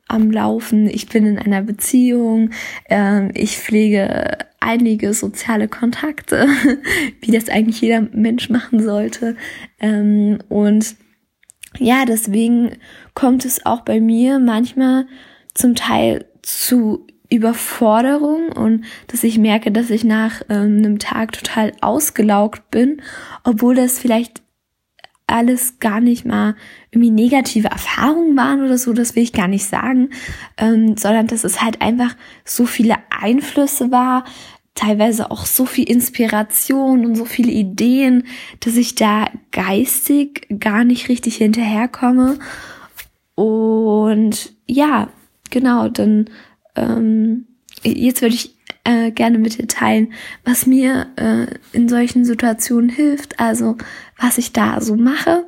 am 0.08 0.30
Laufen. 0.30 0.88
Ich 0.88 1.08
bin 1.08 1.26
in 1.26 1.38
einer 1.38 1.62
Beziehung. 1.62 2.50
Ähm, 2.88 3.30
ich 3.34 3.56
pflege 3.56 4.38
einige 4.60 5.14
soziale 5.14 5.68
Kontakte, 5.68 6.46
wie 7.20 7.30
das 7.30 7.48
eigentlich 7.48 7.80
jeder 7.80 8.00
Mensch 8.00 8.50
machen 8.50 8.82
sollte. 8.82 9.36
Ähm, 9.80 10.38
und 10.48 10.96
ja, 11.78 12.04
deswegen 12.04 12.76
kommt 13.14 13.44
es 13.44 13.64
auch 13.66 13.80
bei 13.80 14.00
mir 14.00 14.38
manchmal 14.38 15.06
zum 15.54 15.74
Teil 15.74 16.26
zu 16.42 17.06
Überforderung 17.30 18.52
und 18.52 18.84
dass 19.06 19.24
ich 19.24 19.38
merke, 19.38 19.72
dass 19.72 19.90
ich 19.90 20.04
nach 20.04 20.42
ähm, 20.50 20.78
einem 20.78 20.98
Tag 20.98 21.32
total 21.32 21.72
ausgelaugt 21.80 22.70
bin, 22.70 23.00
obwohl 23.42 23.74
das 23.74 23.98
vielleicht 23.98 24.42
alles 25.26 25.78
gar 25.78 26.00
nicht 26.00 26.26
mal 26.26 26.54
irgendwie 26.90 27.10
negative 27.10 27.68
Erfahrungen 27.68 28.36
waren 28.36 28.62
oder 28.62 28.76
so, 28.76 28.92
das 28.92 29.16
will 29.16 29.22
ich 29.22 29.32
gar 29.32 29.48
nicht 29.48 29.64
sagen, 29.64 30.10
ähm, 30.58 30.96
sondern 30.98 31.26
dass 31.26 31.44
es 31.44 31.62
halt 31.62 31.80
einfach 31.80 32.14
so 32.44 32.66
viele 32.66 32.96
Einflüsse 33.08 33.90
war, 33.90 34.24
teilweise 34.74 35.30
auch 35.30 35.44
so 35.46 35.66
viel 35.66 35.88
Inspiration 35.88 37.04
und 37.04 37.14
so 37.14 37.24
viele 37.24 37.52
Ideen, 37.52 38.24
dass 38.60 38.76
ich 38.76 38.94
da 38.94 39.26
geistig 39.50 40.46
gar 40.60 40.84
nicht 40.84 41.08
richtig 41.08 41.36
hinterherkomme. 41.36 42.38
Und 43.34 44.54
ja, 44.66 45.08
genau, 45.50 45.88
dann 45.88 46.30
ähm, 46.76 47.46
jetzt 47.82 48.22
würde 48.22 48.34
ich 48.34 48.56
äh, 48.84 49.10
gerne 49.10 49.38
mit 49.38 49.58
dir 49.58 49.68
teilen, 49.68 50.12
was 50.44 50.66
mir 50.66 51.06
äh, 51.16 51.46
in 51.72 51.88
solchen 51.88 52.24
Situationen 52.24 52.90
hilft, 52.90 53.38
also 53.38 53.76
was 54.18 54.38
ich 54.38 54.52
da 54.52 54.80
so 54.80 54.96
mache 54.96 55.44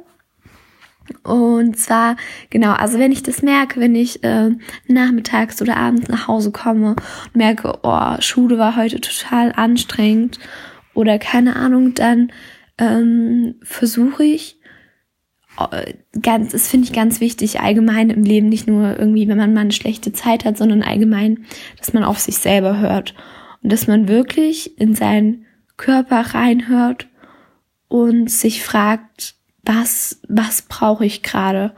und 1.23 1.79
zwar, 1.79 2.17
genau, 2.51 2.73
also 2.73 2.99
wenn 2.99 3.13
ich 3.13 3.23
das 3.23 3.43
merke, 3.43 3.81
wenn 3.81 3.95
ich 3.95 4.25
äh, 4.25 4.51
nachmittags 4.89 5.61
oder 5.61 5.77
abends 5.77 6.09
nach 6.09 6.29
Hause 6.29 6.51
komme 6.51 6.91
und 6.91 7.37
merke, 7.37 7.79
oh, 7.83 8.17
Schule 8.21 8.59
war 8.59 8.77
heute 8.77 9.01
total 9.01 9.53
anstrengend 9.53 10.39
oder 10.95 11.19
keine 11.19 11.57
Ahnung, 11.57 11.95
dann 11.95 12.33
ähm, 12.79 13.57
versuche 13.63 14.25
ich, 14.25 14.59
äh, 15.59 15.95
ganz, 16.21 16.53
das 16.53 16.69
finde 16.69 16.87
ich 16.87 16.93
ganz 16.93 17.21
wichtig, 17.21 17.61
allgemein 17.61 18.11
im 18.11 18.25
Leben, 18.25 18.49
nicht 18.49 18.67
nur 18.67 18.99
irgendwie, 18.99 19.29
wenn 19.29 19.39
man 19.39 19.53
mal 19.53 19.61
eine 19.61 19.73
schlechte 19.73 20.13
Zeit 20.13 20.45
hat, 20.45 20.57
sondern 20.57 20.83
allgemein, 20.83 21.45
dass 21.79 21.93
man 21.93 22.05
auf 22.05 22.19
sich 22.19 22.39
selber 22.39 22.79
hört 22.79 23.15
und 23.63 23.71
dass 23.73 23.87
man 23.87 24.09
wirklich 24.09 24.79
in 24.79 24.95
seinen 24.95 25.45
Körper 25.77 26.35
reinhört 26.35 27.09
und 27.89 28.31
sich 28.31 28.63
fragt, 28.63 29.35
was, 29.65 30.21
was 30.29 30.63
brauche 30.63 31.05
ich 31.05 31.23
gerade? 31.23 31.73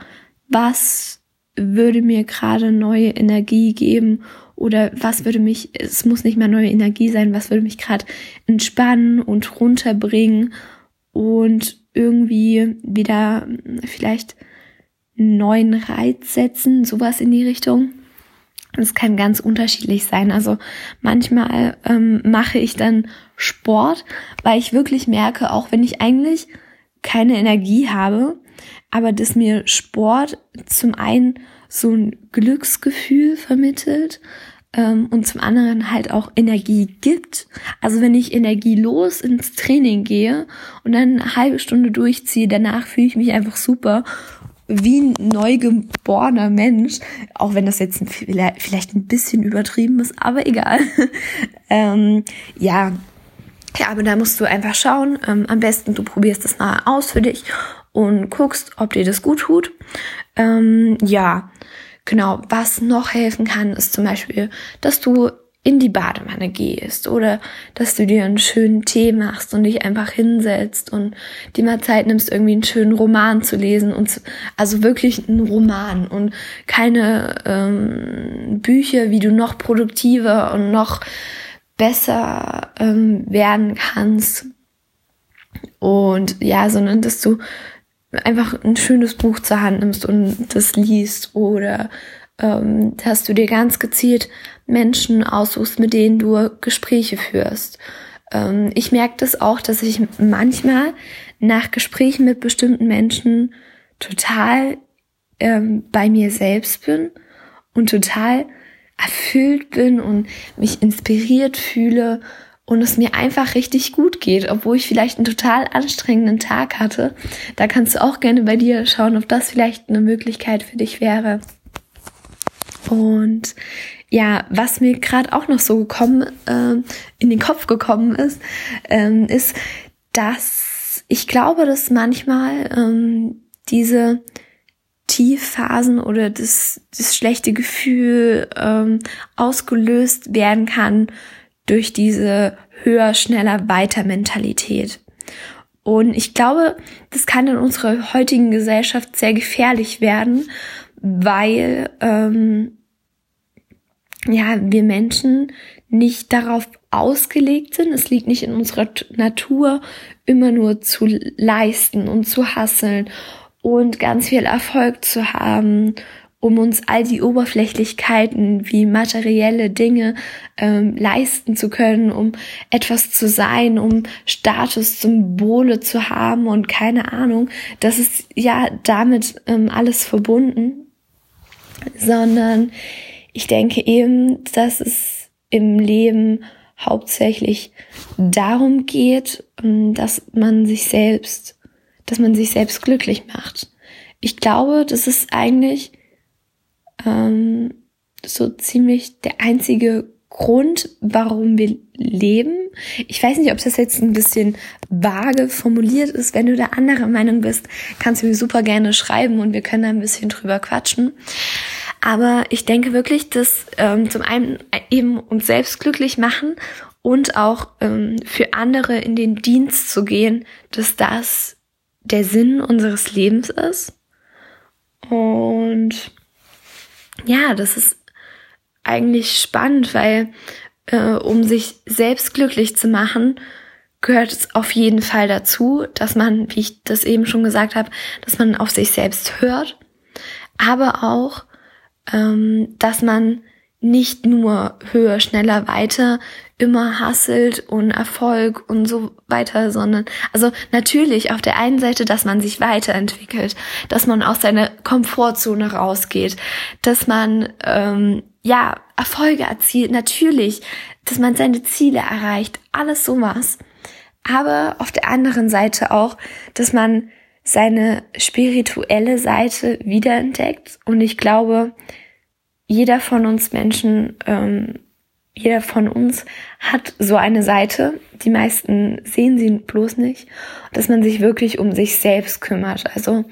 Was 0.49 1.23
würde 1.57 2.03
mir 2.03 2.25
gerade 2.25 2.73
neue 2.73 3.11
Energie 3.11 3.75
geben? 3.75 4.23
Oder 4.55 4.91
was 4.95 5.25
würde 5.25 5.39
mich, 5.39 5.71
es 5.79 6.05
muss 6.05 6.25
nicht 6.25 6.37
mehr 6.37 6.49
neue 6.49 6.71
Energie 6.71 7.11
sein, 7.11 7.35
was 7.35 7.51
würde 7.51 7.63
mich 7.63 7.79
gerade 7.79 8.07
entspannen 8.47 9.21
und 9.21 9.61
runterbringen 9.61 10.55
und 11.13 11.79
irgendwie 11.93 12.77
wieder 12.83 13.47
vielleicht 13.85 14.37
einen 15.19 15.37
neuen 15.37 15.75
Reiz 15.75 16.35
setzen, 16.35 16.85
sowas 16.85 17.21
in 17.21 17.31
die 17.31 17.45
Richtung. 17.45 17.91
Das 18.75 18.95
kann 18.95 19.17
ganz 19.17 19.41
unterschiedlich 19.41 20.05
sein. 20.05 20.31
Also 20.31 20.59
manchmal 21.01 21.79
ähm, 21.85 22.21
mache 22.25 22.59
ich 22.59 22.77
dann 22.77 23.09
Sport, 23.37 24.05
weil 24.43 24.59
ich 24.59 24.73
wirklich 24.73 25.07
merke, 25.09 25.51
auch 25.51 25.73
wenn 25.73 25.83
ich 25.83 26.03
eigentlich 26.03 26.49
keine 27.07 27.39
Energie 27.39 27.89
habe, 27.89 28.37
aber 28.91 29.13
dass 29.13 29.37
mir 29.37 29.67
Sport 29.67 30.39
zum 30.67 30.95
einen 30.95 31.39
so 31.69 31.93
ein 31.93 32.17
Glücksgefühl 32.33 33.37
vermittelt 33.37 34.21
ähm, 34.73 35.07
und 35.11 35.27
zum 35.27 35.41
anderen 35.41 35.91
halt 35.91 36.11
auch 36.11 36.33
Energie 36.37 36.87
gibt. 37.01 37.47
Also 37.81 38.01
wenn 38.01 38.15
ich 38.15 38.35
energielos 38.35 39.21
ins 39.21 39.55
Training 39.55 40.05
gehe 40.05 40.47
und 40.85 40.93
dann 40.93 41.21
eine 41.21 41.37
halbe 41.37 41.59
Stunde 41.59 41.91
durchziehe, 41.91 42.49
danach 42.49 42.87
fühle 42.87 43.07
ich 43.07 43.17
mich 43.17 43.33
einfach 43.33 43.57
super 43.57 44.05
wie 44.69 45.01
ein 45.01 45.15
neugeborener 45.21 46.51
Mensch, 46.51 46.99
auch 47.35 47.55
wenn 47.55 47.67
das 47.67 47.79
jetzt 47.79 48.03
vielleicht 48.59 48.97
ein 48.97 49.07
bisschen 49.07 49.45
übertrieben 49.45 50.01
ist, 50.01 50.15
aber 50.19 50.45
egal. 50.47 50.81
ähm, 51.71 52.25
ja, 52.59 52.93
ja, 53.79 53.89
aber 53.89 54.03
da 54.03 54.17
musst 54.17 54.41
du 54.41 54.45
einfach 54.45 54.75
schauen. 54.75 55.19
Ähm, 55.27 55.47
am 55.49 55.61
besten 55.61 55.95
du 55.95 56.03
probierst 56.03 56.45
das 56.45 56.59
mal 56.59 56.83
aus 56.85 57.13
für 57.13 57.23
dich 57.23 57.45
und 57.93 58.31
guckst, 58.31 58.73
ob 58.77 58.93
dir 58.93 59.05
das 59.05 59.23
gut 59.23 59.41
tut. 59.41 59.73
Ähm, 60.37 60.99
ja, 61.03 61.51
genau. 62.05 62.43
Was 62.49 62.81
noch 62.81 63.15
helfen 63.15 63.47
kann, 63.47 63.73
ist 63.73 63.93
zum 63.93 64.05
Beispiel, 64.05 64.51
dass 64.81 65.01
du 65.01 65.31
in 65.67 65.81
die 65.81 65.89
Badewanne 65.89 66.49
gehst 66.49 67.09
oder 67.09 67.41
dass 67.75 67.97
du 67.97 68.07
dir 68.07 68.25
einen 68.25 68.39
schönen 68.39 68.85
Tee 68.85 69.11
machst 69.11 69.53
und 69.53 69.65
dich 69.65 69.85
einfach 69.85 70.11
hinsetzt 70.11 70.93
und 70.93 71.17
dir 71.57 71.65
mal 71.65 71.81
Zeit 71.81 72.07
nimmst, 72.07 72.31
irgendwie 72.31 72.53
einen 72.53 72.63
schönen 72.63 72.93
Roman 72.93 73.43
zu 73.43 73.57
lesen 73.57 73.93
und 73.93 74.09
zu, 74.09 74.21
also 74.57 74.85
wirklich 74.85 75.29
einen 75.29 75.41
Roman 75.41 76.07
und 76.07 76.33
keine 76.69 77.35
ähm, 77.45 78.61
Bücher, 78.61 79.11
wie 79.11 79.19
du 79.19 79.33
noch 79.33 79.59
produktiver 79.59 80.55
und 80.55 80.71
noch 80.71 81.01
besser 81.77 82.73
ähm, 82.79 83.25
werden 83.29 83.75
kannst. 83.75 84.47
Und 85.79 86.43
ja, 86.43 86.69
sondern 86.71 87.03
dass 87.03 87.21
du 87.21 87.39
einfach 88.25 88.63
ein 88.63 88.77
schönes 88.77 89.15
Buch 89.15 89.41
zur 89.41 89.61
Hand 89.61 89.81
nimmst 89.81 90.07
und 90.07 90.55
das 90.55 90.77
liest 90.77 91.35
oder 91.35 91.91
ähm, 92.39 92.97
dass 92.97 93.25
du 93.25 93.35
dir 93.35 93.47
ganz 93.47 93.79
gezielt 93.79 94.29
Menschen 94.67 95.25
aussuchst, 95.25 95.79
mit 95.79 95.93
denen 95.93 96.19
du 96.19 96.51
Gespräche 96.61 97.17
führst. 97.17 97.79
Ähm, 98.33 98.71
ich 98.75 98.93
merke 98.93 99.15
das 99.19 99.41
auch, 99.41 99.61
dass 99.61 99.83
ich 99.83 100.01
manchmal 100.19 100.95
nach 101.39 101.71
Gesprächen 101.71 102.25
mit 102.25 102.41
bestimmten 102.41 102.87
Menschen 102.87 103.55
total 103.99 104.79
ähm, 105.41 105.85
bei 105.91 106.09
mir 106.09 106.31
selbst 106.31 106.87
bin 106.87 107.11
und 107.75 107.91
total 107.91 108.47
erfüllt 108.97 109.71
bin 109.71 110.01
und 110.01 110.27
mich 110.57 110.83
inspiriert 110.83 111.57
fühle 111.57 112.21
und 112.65 112.83
es 112.83 112.97
mir 112.97 113.15
einfach 113.15 113.55
richtig 113.55 113.93
gut 113.93 114.21
geht, 114.21 114.51
obwohl 114.51 114.77
ich 114.77 114.89
vielleicht 114.89 115.19
einen 115.19 115.25
total 115.25 115.67
anstrengenden 115.73 116.39
Tag 116.39 116.79
hatte. 116.79 117.15
Da 117.55 117.69
kannst 117.69 117.95
du 117.95 118.03
auch 118.03 118.21
gerne 118.21 118.43
bei 118.43 118.57
dir 118.57 118.87
schauen, 118.87 119.17
ob 119.17 119.29
das 119.29 119.51
vielleicht 119.51 119.89
eine 119.89 120.01
Möglichkeit 120.01 120.63
für 120.63 120.77
dich 120.77 121.01
wäre. 121.01 121.41
Und 122.91 123.55
ja, 124.11 124.47
was 124.51 124.81
mir 124.81 124.99
gerade 124.99 125.33
auch 125.33 125.49
noch 125.49 125.59
so 125.59 125.79
gekommen, 125.79 126.23
äh, 126.47 126.77
in 127.19 127.31
den 127.31 127.39
Kopf 127.39 127.67
gekommen 127.67 128.15
ist, 128.15 128.41
ähm, 128.89 129.27
ist, 129.27 129.57
dass 130.13 131.05
ich 131.09 131.29
glaube, 131.29 131.67
dass 131.67 131.91
manchmal 131.91 132.71
ähm, 132.77 133.43
diese 133.69 134.23
Tiefphasen 135.07 136.01
oder 136.01 136.31
das, 136.31 136.81
das 136.97 137.17
schlechte 137.17 137.53
Gefühl 137.53 138.49
ähm, 138.57 138.99
ausgelöst 139.37 140.35
werden 140.35 140.67
kann 140.67 141.09
durch 141.67 141.93
diese 141.93 142.57
höher, 142.83 143.15
schneller, 143.15 143.69
weiter 143.69 144.05
Mentalität. 144.05 145.01
Und 145.83 146.15
ich 146.15 146.35
glaube, 146.35 146.77
das 147.11 147.27
kann 147.27 147.47
in 147.47 147.57
unserer 147.57 148.13
heutigen 148.13 148.51
Gesellschaft 148.51 149.17
sehr 149.17 149.33
gefährlich 149.33 150.01
werden, 150.01 150.51
weil 151.01 151.91
ähm, 152.01 152.79
ja 154.27 154.57
wir 154.61 154.83
Menschen 154.83 155.53
nicht 155.89 156.33
darauf 156.33 156.69
ausgelegt 156.91 157.75
sind. 157.75 157.93
Es 157.93 158.11
liegt 158.11 158.27
nicht 158.27 158.43
in 158.43 158.55
unserer 158.55 158.89
Natur, 159.11 159.81
immer 160.25 160.51
nur 160.51 160.81
zu 160.81 161.07
leisten 161.37 162.09
und 162.09 162.25
zu 162.25 162.57
hasseln 162.57 163.09
und 163.67 163.99
ganz 163.99 164.29
viel 164.29 164.45
Erfolg 164.45 165.05
zu 165.05 165.33
haben, 165.33 165.95
um 166.39 166.59
uns 166.59 166.83
all 166.87 167.03
die 167.03 167.23
Oberflächlichkeiten 167.23 168.71
wie 168.71 168.87
materielle 168.87 169.71
Dinge 169.71 170.15
ähm, 170.57 170.97
leisten 170.97 171.57
zu 171.57 171.71
können, 171.71 172.13
um 172.13 172.33
etwas 172.71 173.11
zu 173.11 173.29
sein, 173.29 173.79
um 173.79 174.05
Status, 174.25 175.01
Symbole 175.01 175.81
zu 175.81 176.09
haben 176.11 176.47
und 176.47 176.69
keine 176.69 177.13
Ahnung. 177.13 177.49
Das 177.81 177.99
ist 177.99 178.27
ja 178.35 178.69
damit 178.85 179.43
ähm, 179.47 179.69
alles 179.71 180.05
verbunden 180.05 180.87
sondern 181.99 182.73
ich 183.33 183.47
denke 183.47 183.87
eben, 183.87 184.43
dass 184.53 184.81
es 184.81 185.31
im 185.51 185.79
Leben 185.79 186.45
hauptsächlich 186.79 187.73
darum 188.19 188.87
geht, 188.87 189.45
ähm, 189.63 189.95
dass 189.95 190.23
man 190.33 190.67
sich 190.67 190.85
selbst, 190.85 191.56
dass 192.07 192.19
man 192.19 192.35
sich 192.35 192.51
selbst 192.51 192.83
glücklich 192.83 193.25
macht. 193.27 193.69
Ich 194.21 194.37
glaube, 194.39 194.87
das 194.87 195.07
ist 195.07 195.33
eigentlich 195.33 195.93
ähm, 197.05 197.75
so 198.25 198.49
ziemlich 198.49 199.21
der 199.21 199.41
einzige 199.41 200.13
Grund, 200.29 200.91
warum 201.01 201.57
wir 201.57 201.77
leben. 201.97 202.69
Ich 203.07 203.23
weiß 203.23 203.39
nicht, 203.39 203.53
ob 203.53 203.59
das 203.59 203.77
jetzt 203.77 204.03
ein 204.03 204.13
bisschen 204.13 204.57
vage 204.91 205.49
formuliert 205.49 206.11
ist. 206.11 206.35
Wenn 206.35 206.47
du 206.47 206.57
da 206.57 206.67
anderer 206.67 207.07
Meinung 207.07 207.41
bist, 207.41 207.69
kannst 207.99 208.23
du 208.23 208.27
mir 208.27 208.35
super 208.35 208.63
gerne 208.63 208.93
schreiben 208.93 209.41
und 209.41 209.53
wir 209.53 209.63
können 209.63 209.85
da 209.85 209.89
ein 209.89 210.01
bisschen 210.01 210.29
drüber 210.29 210.59
quatschen. 210.59 211.13
Aber 212.03 212.45
ich 212.51 212.65
denke 212.65 212.93
wirklich, 212.93 213.31
dass 213.31 213.67
ähm, 213.79 214.11
zum 214.11 214.23
einen 214.23 214.59
eben 214.91 215.19
uns 215.19 215.47
selbst 215.47 215.81
glücklich 215.81 216.19
machen 216.19 216.57
und 217.03 217.37
auch 217.37 217.69
ähm, 217.81 218.17
für 218.25 218.53
andere 218.53 218.99
in 218.99 219.17
den 219.17 219.37
Dienst 219.37 219.91
zu 219.91 220.05
gehen, 220.05 220.45
dass 220.71 220.97
das 220.97 221.56
der 222.11 222.25
Sinn 222.25 222.61
unseres 222.61 223.13
Lebens 223.13 223.51
ist. 223.51 223.99
Und 225.09 226.13
ja, 227.25 227.55
das 227.55 227.77
ist 227.77 227.99
eigentlich 228.83 229.39
spannend, 229.39 229.95
weil 229.95 230.33
äh, 230.87 231.15
um 231.15 231.43
sich 231.43 231.77
selbst 231.87 232.35
glücklich 232.35 232.77
zu 232.77 232.89
machen, 232.89 233.41
gehört 234.01 234.33
es 234.33 234.55
auf 234.55 234.71
jeden 234.73 235.03
Fall 235.03 235.27
dazu, 235.27 235.87
dass 235.95 236.15
man, 236.15 236.49
wie 236.55 236.61
ich 236.61 236.83
das 236.85 237.05
eben 237.05 237.27
schon 237.27 237.43
gesagt 237.43 237.75
habe, 237.75 237.91
dass 238.23 238.39
man 238.39 238.55
auf 238.55 238.71
sich 238.71 238.93
selbst 238.93 239.41
hört, 239.41 239.79
aber 240.59 241.03
auch, 241.03 241.45
ähm, 242.13 242.77
dass 242.79 243.03
man 243.03 243.43
nicht 243.91 244.27
nur 244.27 244.79
höher, 244.93 245.21
schneller, 245.21 245.67
weiter 245.69 246.19
immer 246.59 247.01
hasselt 247.01 247.61
und 247.69 247.91
Erfolg 247.91 248.69
und 248.69 248.87
so 248.87 249.11
weiter, 249.29 249.71
sondern 249.71 250.07
also 250.33 250.51
natürlich 250.73 251.31
auf 251.31 251.43
der 251.43 251.59
einen 251.59 251.79
Seite, 251.79 252.07
dass 252.07 252.25
man 252.25 252.41
sich 252.41 252.61
weiterentwickelt, 252.61 253.55
dass 253.89 254.07
man 254.07 254.23
aus 254.23 254.41
seiner 254.41 254.71
Komfortzone 254.83 255.73
rausgeht, 255.73 256.37
dass 256.81 257.07
man 257.07 257.53
ähm, 257.63 258.23
ja 258.43 258.77
Erfolge 258.97 259.43
erzielt, 259.43 259.91
natürlich, 259.91 260.63
dass 261.05 261.19
man 261.19 261.37
seine 261.37 261.63
Ziele 261.63 261.99
erreicht, 261.99 262.59
alles 262.73 263.05
sowas. 263.05 263.59
Aber 264.25 264.77
auf 264.79 264.91
der 264.91 265.09
anderen 265.09 265.51
Seite 265.51 265.91
auch, 265.91 266.17
dass 266.55 266.73
man 266.73 267.11
seine 267.45 268.03
spirituelle 268.17 269.19
Seite 269.19 269.79
wiederentdeckt. 269.85 270.81
Und 270.85 271.01
ich 271.01 271.17
glaube, 271.17 271.73
jeder 272.67 273.01
von 273.01 273.27
uns 273.27 273.53
Menschen, 273.53 274.17
ähm, 274.27 274.75
jeder 275.35 275.61
von 275.61 275.89
uns 275.89 276.25
hat 276.59 276.95
so 276.99 277.17
eine 277.17 277.43
Seite. 277.43 278.01
Die 278.23 278.31
meisten 278.31 279.01
sehen 279.05 279.39
sie 279.39 279.51
bloß 279.51 279.99
nicht, 279.99 280.29
dass 280.73 280.89
man 280.89 281.03
sich 281.03 281.21
wirklich 281.21 281.59
um 281.59 281.73
sich 281.73 281.97
selbst 281.97 282.41
kümmert. 282.41 282.85
Also, 282.95 283.25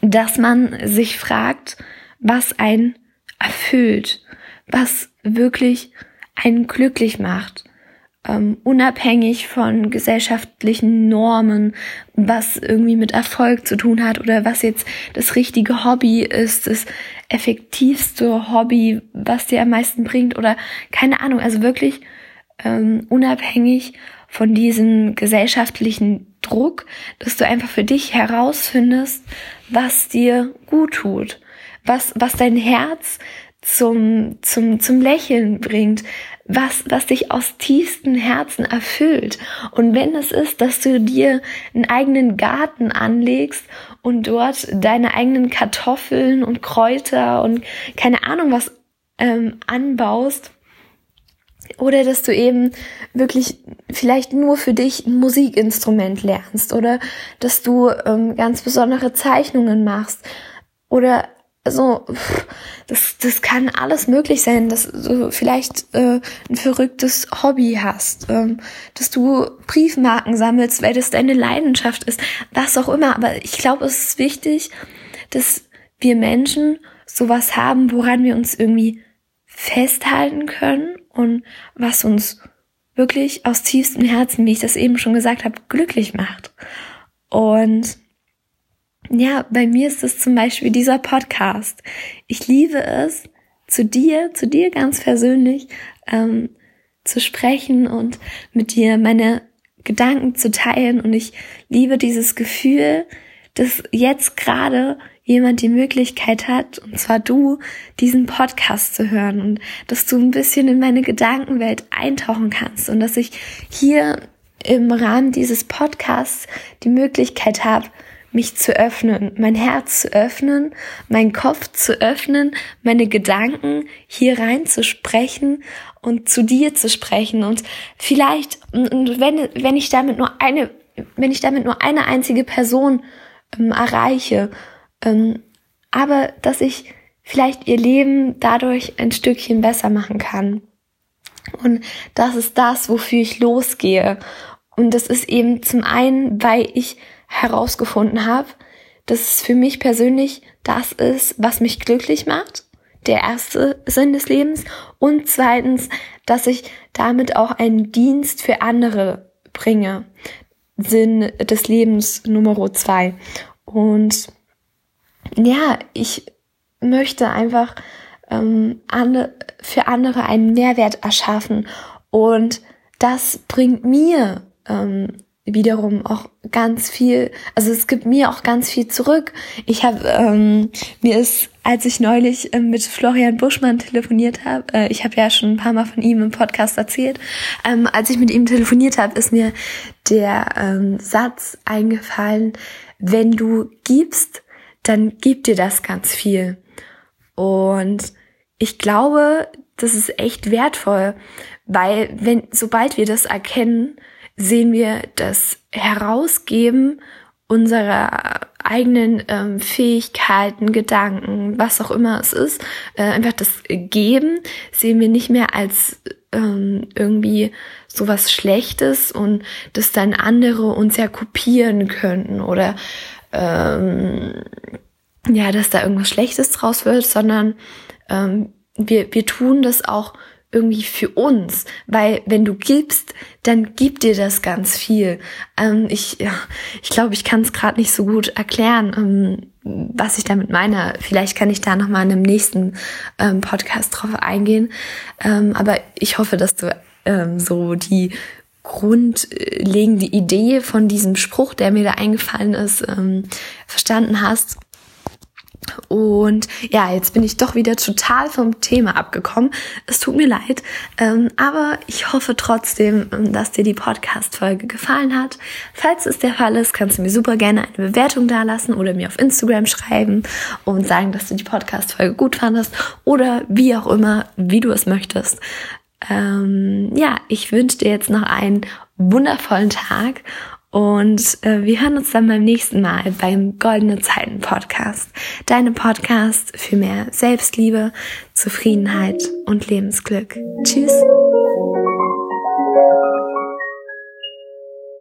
dass 0.00 0.38
man 0.38 0.78
sich 0.88 1.18
fragt, 1.18 1.76
was 2.20 2.58
einen 2.58 2.94
erfüllt, 3.38 4.22
was 4.66 5.10
wirklich 5.22 5.92
einen 6.34 6.66
glücklich 6.66 7.18
macht 7.18 7.64
ähm, 8.26 8.56
unabhängig 8.64 9.48
von 9.48 9.90
gesellschaftlichen 9.90 11.08
Normen, 11.08 11.74
was 12.14 12.56
irgendwie 12.56 12.96
mit 12.96 13.12
Erfolg 13.12 13.66
zu 13.66 13.76
tun 13.76 14.02
hat 14.02 14.18
oder 14.18 14.44
was 14.44 14.62
jetzt 14.62 14.86
das 15.12 15.36
richtige 15.36 15.84
Hobby 15.84 16.22
ist, 16.22 16.66
das 16.66 16.86
effektivste 17.28 18.50
Hobby, 18.50 19.02
was 19.12 19.46
dir 19.46 19.62
am 19.62 19.70
meisten 19.70 20.04
bringt 20.04 20.38
oder 20.38 20.56
keine 20.90 21.20
Ahnung, 21.20 21.40
also 21.40 21.62
wirklich 21.62 22.00
ähm, 22.64 23.06
unabhängig 23.10 23.94
von 24.28 24.54
diesem 24.54 25.14
gesellschaftlichen 25.14 26.34
Druck, 26.40 26.86
dass 27.18 27.36
du 27.36 27.46
einfach 27.46 27.68
für 27.68 27.84
dich 27.84 28.14
herausfindest, 28.14 29.24
was 29.68 30.08
dir 30.08 30.54
gut 30.66 30.94
tut, 30.94 31.40
was, 31.84 32.12
was 32.16 32.32
dein 32.32 32.56
Herz 32.56 33.18
zum, 33.62 34.38
zum, 34.42 34.80
zum 34.80 35.00
Lächeln 35.00 35.60
bringt, 35.60 36.04
was, 36.46 36.84
was 36.88 37.06
dich 37.06 37.30
aus 37.30 37.56
tiefstem 37.56 38.14
Herzen 38.14 38.64
erfüllt. 38.64 39.38
Und 39.70 39.94
wenn 39.94 40.14
es 40.14 40.30
ist, 40.30 40.60
dass 40.60 40.80
du 40.80 41.00
dir 41.00 41.40
einen 41.74 41.86
eigenen 41.86 42.36
Garten 42.36 42.92
anlegst 42.92 43.64
und 44.02 44.26
dort 44.26 44.68
deine 44.72 45.14
eigenen 45.14 45.48
Kartoffeln 45.48 46.44
und 46.44 46.62
Kräuter 46.62 47.42
und 47.42 47.64
keine 47.96 48.24
Ahnung 48.24 48.52
was 48.52 48.72
ähm, 49.18 49.58
anbaust, 49.66 50.50
oder 51.78 52.04
dass 52.04 52.22
du 52.22 52.34
eben 52.34 52.72
wirklich 53.14 53.58
vielleicht 53.90 54.32
nur 54.32 54.56
für 54.56 54.74
dich 54.74 55.06
ein 55.06 55.18
Musikinstrument 55.18 56.22
lernst 56.22 56.72
oder 56.72 57.00
dass 57.40 57.62
du 57.62 57.88
ähm, 57.88 58.36
ganz 58.36 58.62
besondere 58.62 59.12
Zeichnungen 59.12 59.82
machst 59.82 60.20
oder 60.88 61.26
also 61.64 62.04
das, 62.86 63.16
das 63.18 63.40
kann 63.40 63.70
alles 63.70 64.06
möglich 64.06 64.42
sein, 64.42 64.68
dass 64.68 64.90
du 64.90 65.32
vielleicht 65.32 65.86
äh, 65.94 66.20
ein 66.50 66.56
verrücktes 66.56 67.26
Hobby 67.42 67.78
hast, 67.82 68.26
ähm, 68.28 68.60
dass 68.92 69.10
du 69.10 69.46
Briefmarken 69.66 70.36
sammelst, 70.36 70.82
weil 70.82 70.92
das 70.92 71.08
deine 71.08 71.32
Leidenschaft 71.32 72.04
ist, 72.04 72.20
was 72.52 72.76
auch 72.76 72.90
immer. 72.90 73.16
Aber 73.16 73.42
ich 73.42 73.52
glaube, 73.52 73.86
es 73.86 74.08
ist 74.08 74.18
wichtig, 74.18 74.70
dass 75.30 75.64
wir 75.98 76.16
Menschen 76.16 76.78
sowas 77.06 77.56
haben, 77.56 77.90
woran 77.92 78.24
wir 78.24 78.36
uns 78.36 78.54
irgendwie 78.54 79.02
festhalten 79.46 80.44
können 80.44 80.96
und 81.08 81.44
was 81.74 82.04
uns 82.04 82.40
wirklich 82.94 83.46
aus 83.46 83.62
tiefstem 83.62 84.04
Herzen, 84.04 84.44
wie 84.44 84.52
ich 84.52 84.58
das 84.58 84.76
eben 84.76 84.98
schon 84.98 85.14
gesagt 85.14 85.44
habe, 85.44 85.56
glücklich 85.68 86.12
macht. 86.12 86.52
Und 87.30 87.98
ja, 89.18 89.46
bei 89.50 89.66
mir 89.66 89.88
ist 89.88 90.04
es 90.04 90.18
zum 90.18 90.34
Beispiel 90.34 90.70
dieser 90.70 90.98
Podcast. 90.98 91.82
Ich 92.26 92.46
liebe 92.48 92.82
es, 92.82 93.24
zu 93.66 93.84
dir, 93.84 94.32
zu 94.34 94.46
dir 94.46 94.70
ganz 94.70 95.00
persönlich 95.00 95.68
ähm, 96.06 96.50
zu 97.04 97.20
sprechen 97.20 97.86
und 97.86 98.18
mit 98.52 98.74
dir 98.74 98.98
meine 98.98 99.42
Gedanken 99.84 100.34
zu 100.34 100.50
teilen. 100.50 101.00
Und 101.00 101.12
ich 101.12 101.32
liebe 101.68 101.98
dieses 101.98 102.34
Gefühl, 102.34 103.06
dass 103.54 103.82
jetzt 103.92 104.36
gerade 104.36 104.98
jemand 105.22 105.62
die 105.62 105.68
Möglichkeit 105.68 106.48
hat, 106.48 106.78
und 106.78 106.98
zwar 106.98 107.18
du, 107.18 107.58
diesen 108.00 108.26
Podcast 108.26 108.94
zu 108.94 109.10
hören 109.10 109.40
und 109.40 109.60
dass 109.86 110.06
du 110.06 110.18
ein 110.18 110.30
bisschen 110.30 110.68
in 110.68 110.78
meine 110.78 111.02
Gedankenwelt 111.02 111.84
eintauchen 111.90 112.50
kannst 112.50 112.90
und 112.90 113.00
dass 113.00 113.16
ich 113.16 113.30
hier 113.70 114.20
im 114.64 114.90
Rahmen 114.90 115.32
dieses 115.32 115.64
Podcasts 115.64 116.46
die 116.82 116.88
Möglichkeit 116.90 117.64
habe, 117.64 117.86
mich 118.34 118.56
zu 118.56 118.76
öffnen, 118.76 119.32
mein 119.38 119.54
Herz 119.54 120.02
zu 120.02 120.12
öffnen, 120.12 120.74
meinen 121.08 121.32
Kopf 121.32 121.70
zu 121.72 122.00
öffnen, 122.00 122.54
meine 122.82 123.06
Gedanken 123.06 123.88
hier 124.06 124.38
rein 124.38 124.66
zu 124.66 124.82
sprechen 124.82 125.62
und 126.02 126.28
zu 126.28 126.42
dir 126.42 126.74
zu 126.74 126.88
sprechen 126.88 127.44
und 127.44 127.62
vielleicht, 127.96 128.58
wenn, 128.72 129.48
wenn 129.54 129.76
ich 129.76 129.88
damit 129.88 130.18
nur 130.18 130.42
eine, 130.42 130.70
wenn 131.16 131.30
ich 131.30 131.40
damit 131.40 131.64
nur 131.64 131.80
eine 131.82 132.06
einzige 132.06 132.44
Person 132.44 133.02
ähm, 133.58 133.70
erreiche, 133.70 134.50
ähm, 135.02 135.42
aber 135.90 136.32
dass 136.42 136.60
ich 136.60 136.92
vielleicht 137.22 137.68
ihr 137.68 137.78
Leben 137.78 138.38
dadurch 138.40 138.94
ein 138.98 139.12
Stückchen 139.12 139.60
besser 139.60 139.90
machen 139.90 140.18
kann. 140.18 140.62
Und 141.62 141.84
das 142.14 142.34
ist 142.34 142.58
das, 142.58 142.88
wofür 142.88 143.20
ich 143.20 143.38
losgehe. 143.38 144.18
Und 144.76 144.92
das 144.92 145.06
ist 145.06 145.28
eben 145.28 145.62
zum 145.62 145.84
einen, 145.84 146.42
weil 146.42 146.68
ich 146.74 146.96
herausgefunden 147.34 148.26
habe, 148.26 148.48
dass 149.06 149.20
es 149.20 149.42
für 149.42 149.54
mich 149.54 149.80
persönlich 149.80 150.42
das 150.62 150.92
ist, 150.92 151.34
was 151.36 151.60
mich 151.60 151.80
glücklich 151.80 152.26
macht. 152.26 152.64
Der 153.06 153.20
erste 153.20 153.82
Sinn 153.86 154.12
des 154.14 154.28
Lebens. 154.28 154.64
Und 154.98 155.28
zweitens, 155.28 155.90
dass 156.24 156.46
ich 156.46 156.70
damit 156.94 157.36
auch 157.36 157.50
einen 157.50 157.92
Dienst 157.92 158.40
für 158.40 158.62
andere 158.62 159.30
bringe. 159.52 160.06
Sinn 160.76 161.32
des 161.38 161.68
Lebens 161.68 162.24
Nummer 162.24 162.72
zwei. 162.72 163.14
Und 163.64 164.28
ja, 165.36 165.78
ich 165.92 166.26
möchte 166.80 167.28
einfach 167.28 167.74
ähm, 168.30 168.80
ande, 168.88 169.34
für 169.60 169.86
andere 169.86 170.24
einen 170.24 170.54
Mehrwert 170.54 171.04
erschaffen. 171.04 171.66
Und 172.10 172.62
das 172.98 173.38
bringt 173.48 173.84
mir 173.84 174.42
ähm, 174.66 175.23
wiederum 175.46 176.06
auch 176.06 176.30
ganz 176.50 176.88
viel, 176.88 177.30
also 177.54 177.70
es 177.70 177.86
gibt 177.86 178.06
mir 178.06 178.30
auch 178.30 178.42
ganz 178.42 178.70
viel 178.70 178.88
zurück. 178.88 179.32
Ich 179.66 179.84
habe, 179.84 180.08
ähm, 180.08 180.70
mir 181.02 181.18
ist, 181.18 181.50
als 181.62 181.84
ich 181.84 182.00
neulich 182.00 182.54
ähm, 182.54 182.70
mit 182.70 182.82
Florian 182.82 183.36
Buschmann 183.36 183.78
telefoniert 183.78 184.46
habe, 184.46 184.64
äh, 184.72 184.88
ich 184.88 185.04
habe 185.04 185.16
ja 185.16 185.28
schon 185.28 185.52
ein 185.52 185.56
paar 185.58 185.74
Mal 185.74 185.84
von 185.84 186.02
ihm 186.02 186.22
im 186.22 186.30
Podcast 186.30 186.78
erzählt, 186.78 187.20
ähm, 187.64 187.86
als 187.92 188.08
ich 188.08 188.18
mit 188.18 188.30
ihm 188.30 188.46
telefoniert 188.46 188.96
habe, 188.96 189.18
ist 189.18 189.32
mir 189.32 189.52
der 190.08 190.46
ähm, 190.56 190.98
Satz 190.98 191.58
eingefallen, 191.66 192.54
wenn 192.98 193.32
du 193.32 193.70
gibst, 193.84 194.42
dann 194.82 195.18
gibt 195.18 195.46
dir 195.46 195.56
das 195.56 195.82
ganz 195.82 196.14
viel. 196.14 196.56
Und 197.34 198.14
ich 198.58 198.78
glaube, 198.78 199.48
das 199.76 199.94
ist 199.94 200.18
echt 200.18 200.50
wertvoll, 200.50 201.14
weil 201.66 202.10
wenn, 202.18 202.44
sobald 202.50 202.96
wir 202.96 203.04
das 203.04 203.24
erkennen, 203.26 203.96
sehen 204.36 204.72
wir 204.72 205.02
das 205.16 205.58
Herausgeben 205.72 207.00
unserer 207.46 208.40
eigenen 208.62 209.22
ähm, 209.28 209.60
Fähigkeiten, 209.60 210.72
Gedanken, 210.72 211.58
was 211.58 211.80
auch 211.80 211.90
immer 211.90 212.18
es 212.20 212.32
ist, 212.32 212.64
äh, 212.94 213.02
einfach 213.02 213.34
das 213.34 213.62
Geben 213.68 214.40
sehen 214.72 214.98
wir 215.00 215.08
nicht 215.08 215.28
mehr 215.28 215.54
als 215.54 216.00
ähm, 216.32 216.88
irgendwie 216.94 217.52
sowas 217.86 218.32
Schlechtes 218.32 219.12
und 219.12 219.42
dass 219.74 219.92
dann 219.92 220.14
andere 220.14 220.68
uns 220.68 220.96
ja 220.96 221.08
kopieren 221.08 221.88
könnten 221.88 222.40
oder 222.40 222.74
ähm, 223.32 224.42
ja, 225.28 225.52
dass 225.52 225.70
da 225.70 225.82
irgendwas 225.82 226.08
Schlechtes 226.08 226.50
draus 226.50 226.84
wird, 226.84 227.06
sondern 227.06 227.54
ähm, 228.08 228.52
wir, 228.76 229.12
wir 229.12 229.26
tun 229.26 229.62
das 229.62 229.84
auch 229.84 230.14
irgendwie 230.54 230.82
für 230.82 231.08
uns, 231.10 231.64
weil 231.86 232.22
wenn 232.26 232.44
du 232.44 232.54
gibst, 232.54 233.12
dann 233.42 233.74
gibt 233.74 234.02
dir 234.02 234.14
das 234.14 234.40
ganz 234.40 234.78
viel. 234.78 235.18
Ähm, 235.58 235.86
ich 235.88 236.18
ja, 236.20 236.32
ich 236.82 236.90
glaube, 236.90 237.14
ich 237.14 237.24
kann 237.24 237.42
es 237.42 237.52
gerade 237.52 237.80
nicht 237.80 237.92
so 237.92 238.04
gut 238.04 238.28
erklären, 238.28 238.94
ähm, 238.96 239.50
was 239.62 240.18
ich 240.18 240.24
damit 240.24 240.50
meine. 240.50 240.94
Vielleicht 241.00 241.36
kann 241.36 241.50
ich 241.50 241.60
da 241.60 241.76
noch 241.76 241.88
mal 241.88 242.02
in 242.02 242.12
einem 242.12 242.22
nächsten 242.22 242.74
ähm, 243.18 243.40
Podcast 243.40 243.90
drauf 243.92 244.14
eingehen. 244.14 244.70
Ähm, 245.22 245.54
aber 245.54 245.78
ich 245.98 246.18
hoffe, 246.18 246.36
dass 246.36 246.54
du 246.54 246.74
ähm, 247.04 247.40
so 247.40 247.74
die 247.74 248.12
grundlegende 248.62 250.06
Idee 250.06 250.60
von 250.60 250.88
diesem 250.88 251.16
Spruch, 251.16 251.54
der 251.54 251.70
mir 251.70 251.84
da 251.84 251.92
eingefallen 251.92 252.54
ist, 252.54 252.82
ähm, 252.88 253.24
verstanden 253.66 254.22
hast. 254.22 254.58
Und 255.88 256.48
ja, 256.70 256.92
jetzt 256.92 257.14
bin 257.14 257.22
ich 257.22 257.36
doch 257.36 257.54
wieder 257.54 257.76
total 257.76 258.28
vom 258.28 258.60
Thema 258.60 258.96
abgekommen. 258.96 259.50
Es 259.86 260.00
tut 260.00 260.16
mir 260.16 260.26
leid, 260.26 260.62
ähm, 260.98 261.30
aber 261.36 261.78
ich 261.86 262.12
hoffe 262.12 262.36
trotzdem, 262.36 263.08
ähm, 263.12 263.32
dass 263.32 263.52
dir 263.52 263.64
die 263.64 263.74
Podcast-Folge 263.74 264.66
gefallen 264.66 265.20
hat. 265.20 265.38
Falls 265.72 266.06
es 266.06 266.18
der 266.18 266.34
Fall 266.34 266.56
ist, 266.56 266.72
kannst 266.72 266.98
du 266.98 267.02
mir 267.02 267.10
super 267.10 267.36
gerne 267.36 267.64
eine 267.64 267.88
Bewertung 267.88 268.28
dalassen 268.28 268.74
oder 268.74 268.94
mir 268.94 269.08
auf 269.08 269.18
Instagram 269.18 269.66
schreiben 269.66 270.22
und 270.64 270.86
sagen, 270.86 271.12
dass 271.12 271.28
du 271.28 271.34
die 271.34 271.44
Podcast-Folge 271.44 272.14
gut 272.14 272.36
fandest 272.36 272.74
oder 273.04 273.42
wie 273.48 273.76
auch 273.76 273.86
immer, 273.86 274.26
wie 274.36 274.60
du 274.60 274.70
es 274.70 274.86
möchtest. 274.86 275.40
Ähm, 276.10 276.90
ja, 276.94 277.16
ich 277.28 277.52
wünsche 277.52 277.78
dir 277.78 277.90
jetzt 277.90 278.10
noch 278.10 278.22
einen 278.22 278.62
wundervollen 278.96 279.70
Tag 279.70 280.22
und 280.74 281.38
äh, 281.42 281.62
wir 281.62 281.80
hören 281.80 281.98
uns 281.98 282.10
dann 282.10 282.26
beim 282.26 282.42
nächsten 282.42 282.80
Mal 282.80 283.04
beim 283.20 283.60
Goldene 283.60 284.00
Zeiten 284.00 284.40
Podcast. 284.40 285.08
Deine 285.46 285.70
Podcast 285.70 286.50
für 286.56 286.74
mehr 286.74 287.06
Selbstliebe, 287.12 287.92
Zufriedenheit 288.32 289.22
und 289.46 289.68
Lebensglück. 289.70 290.36
Tschüss. 290.64 290.92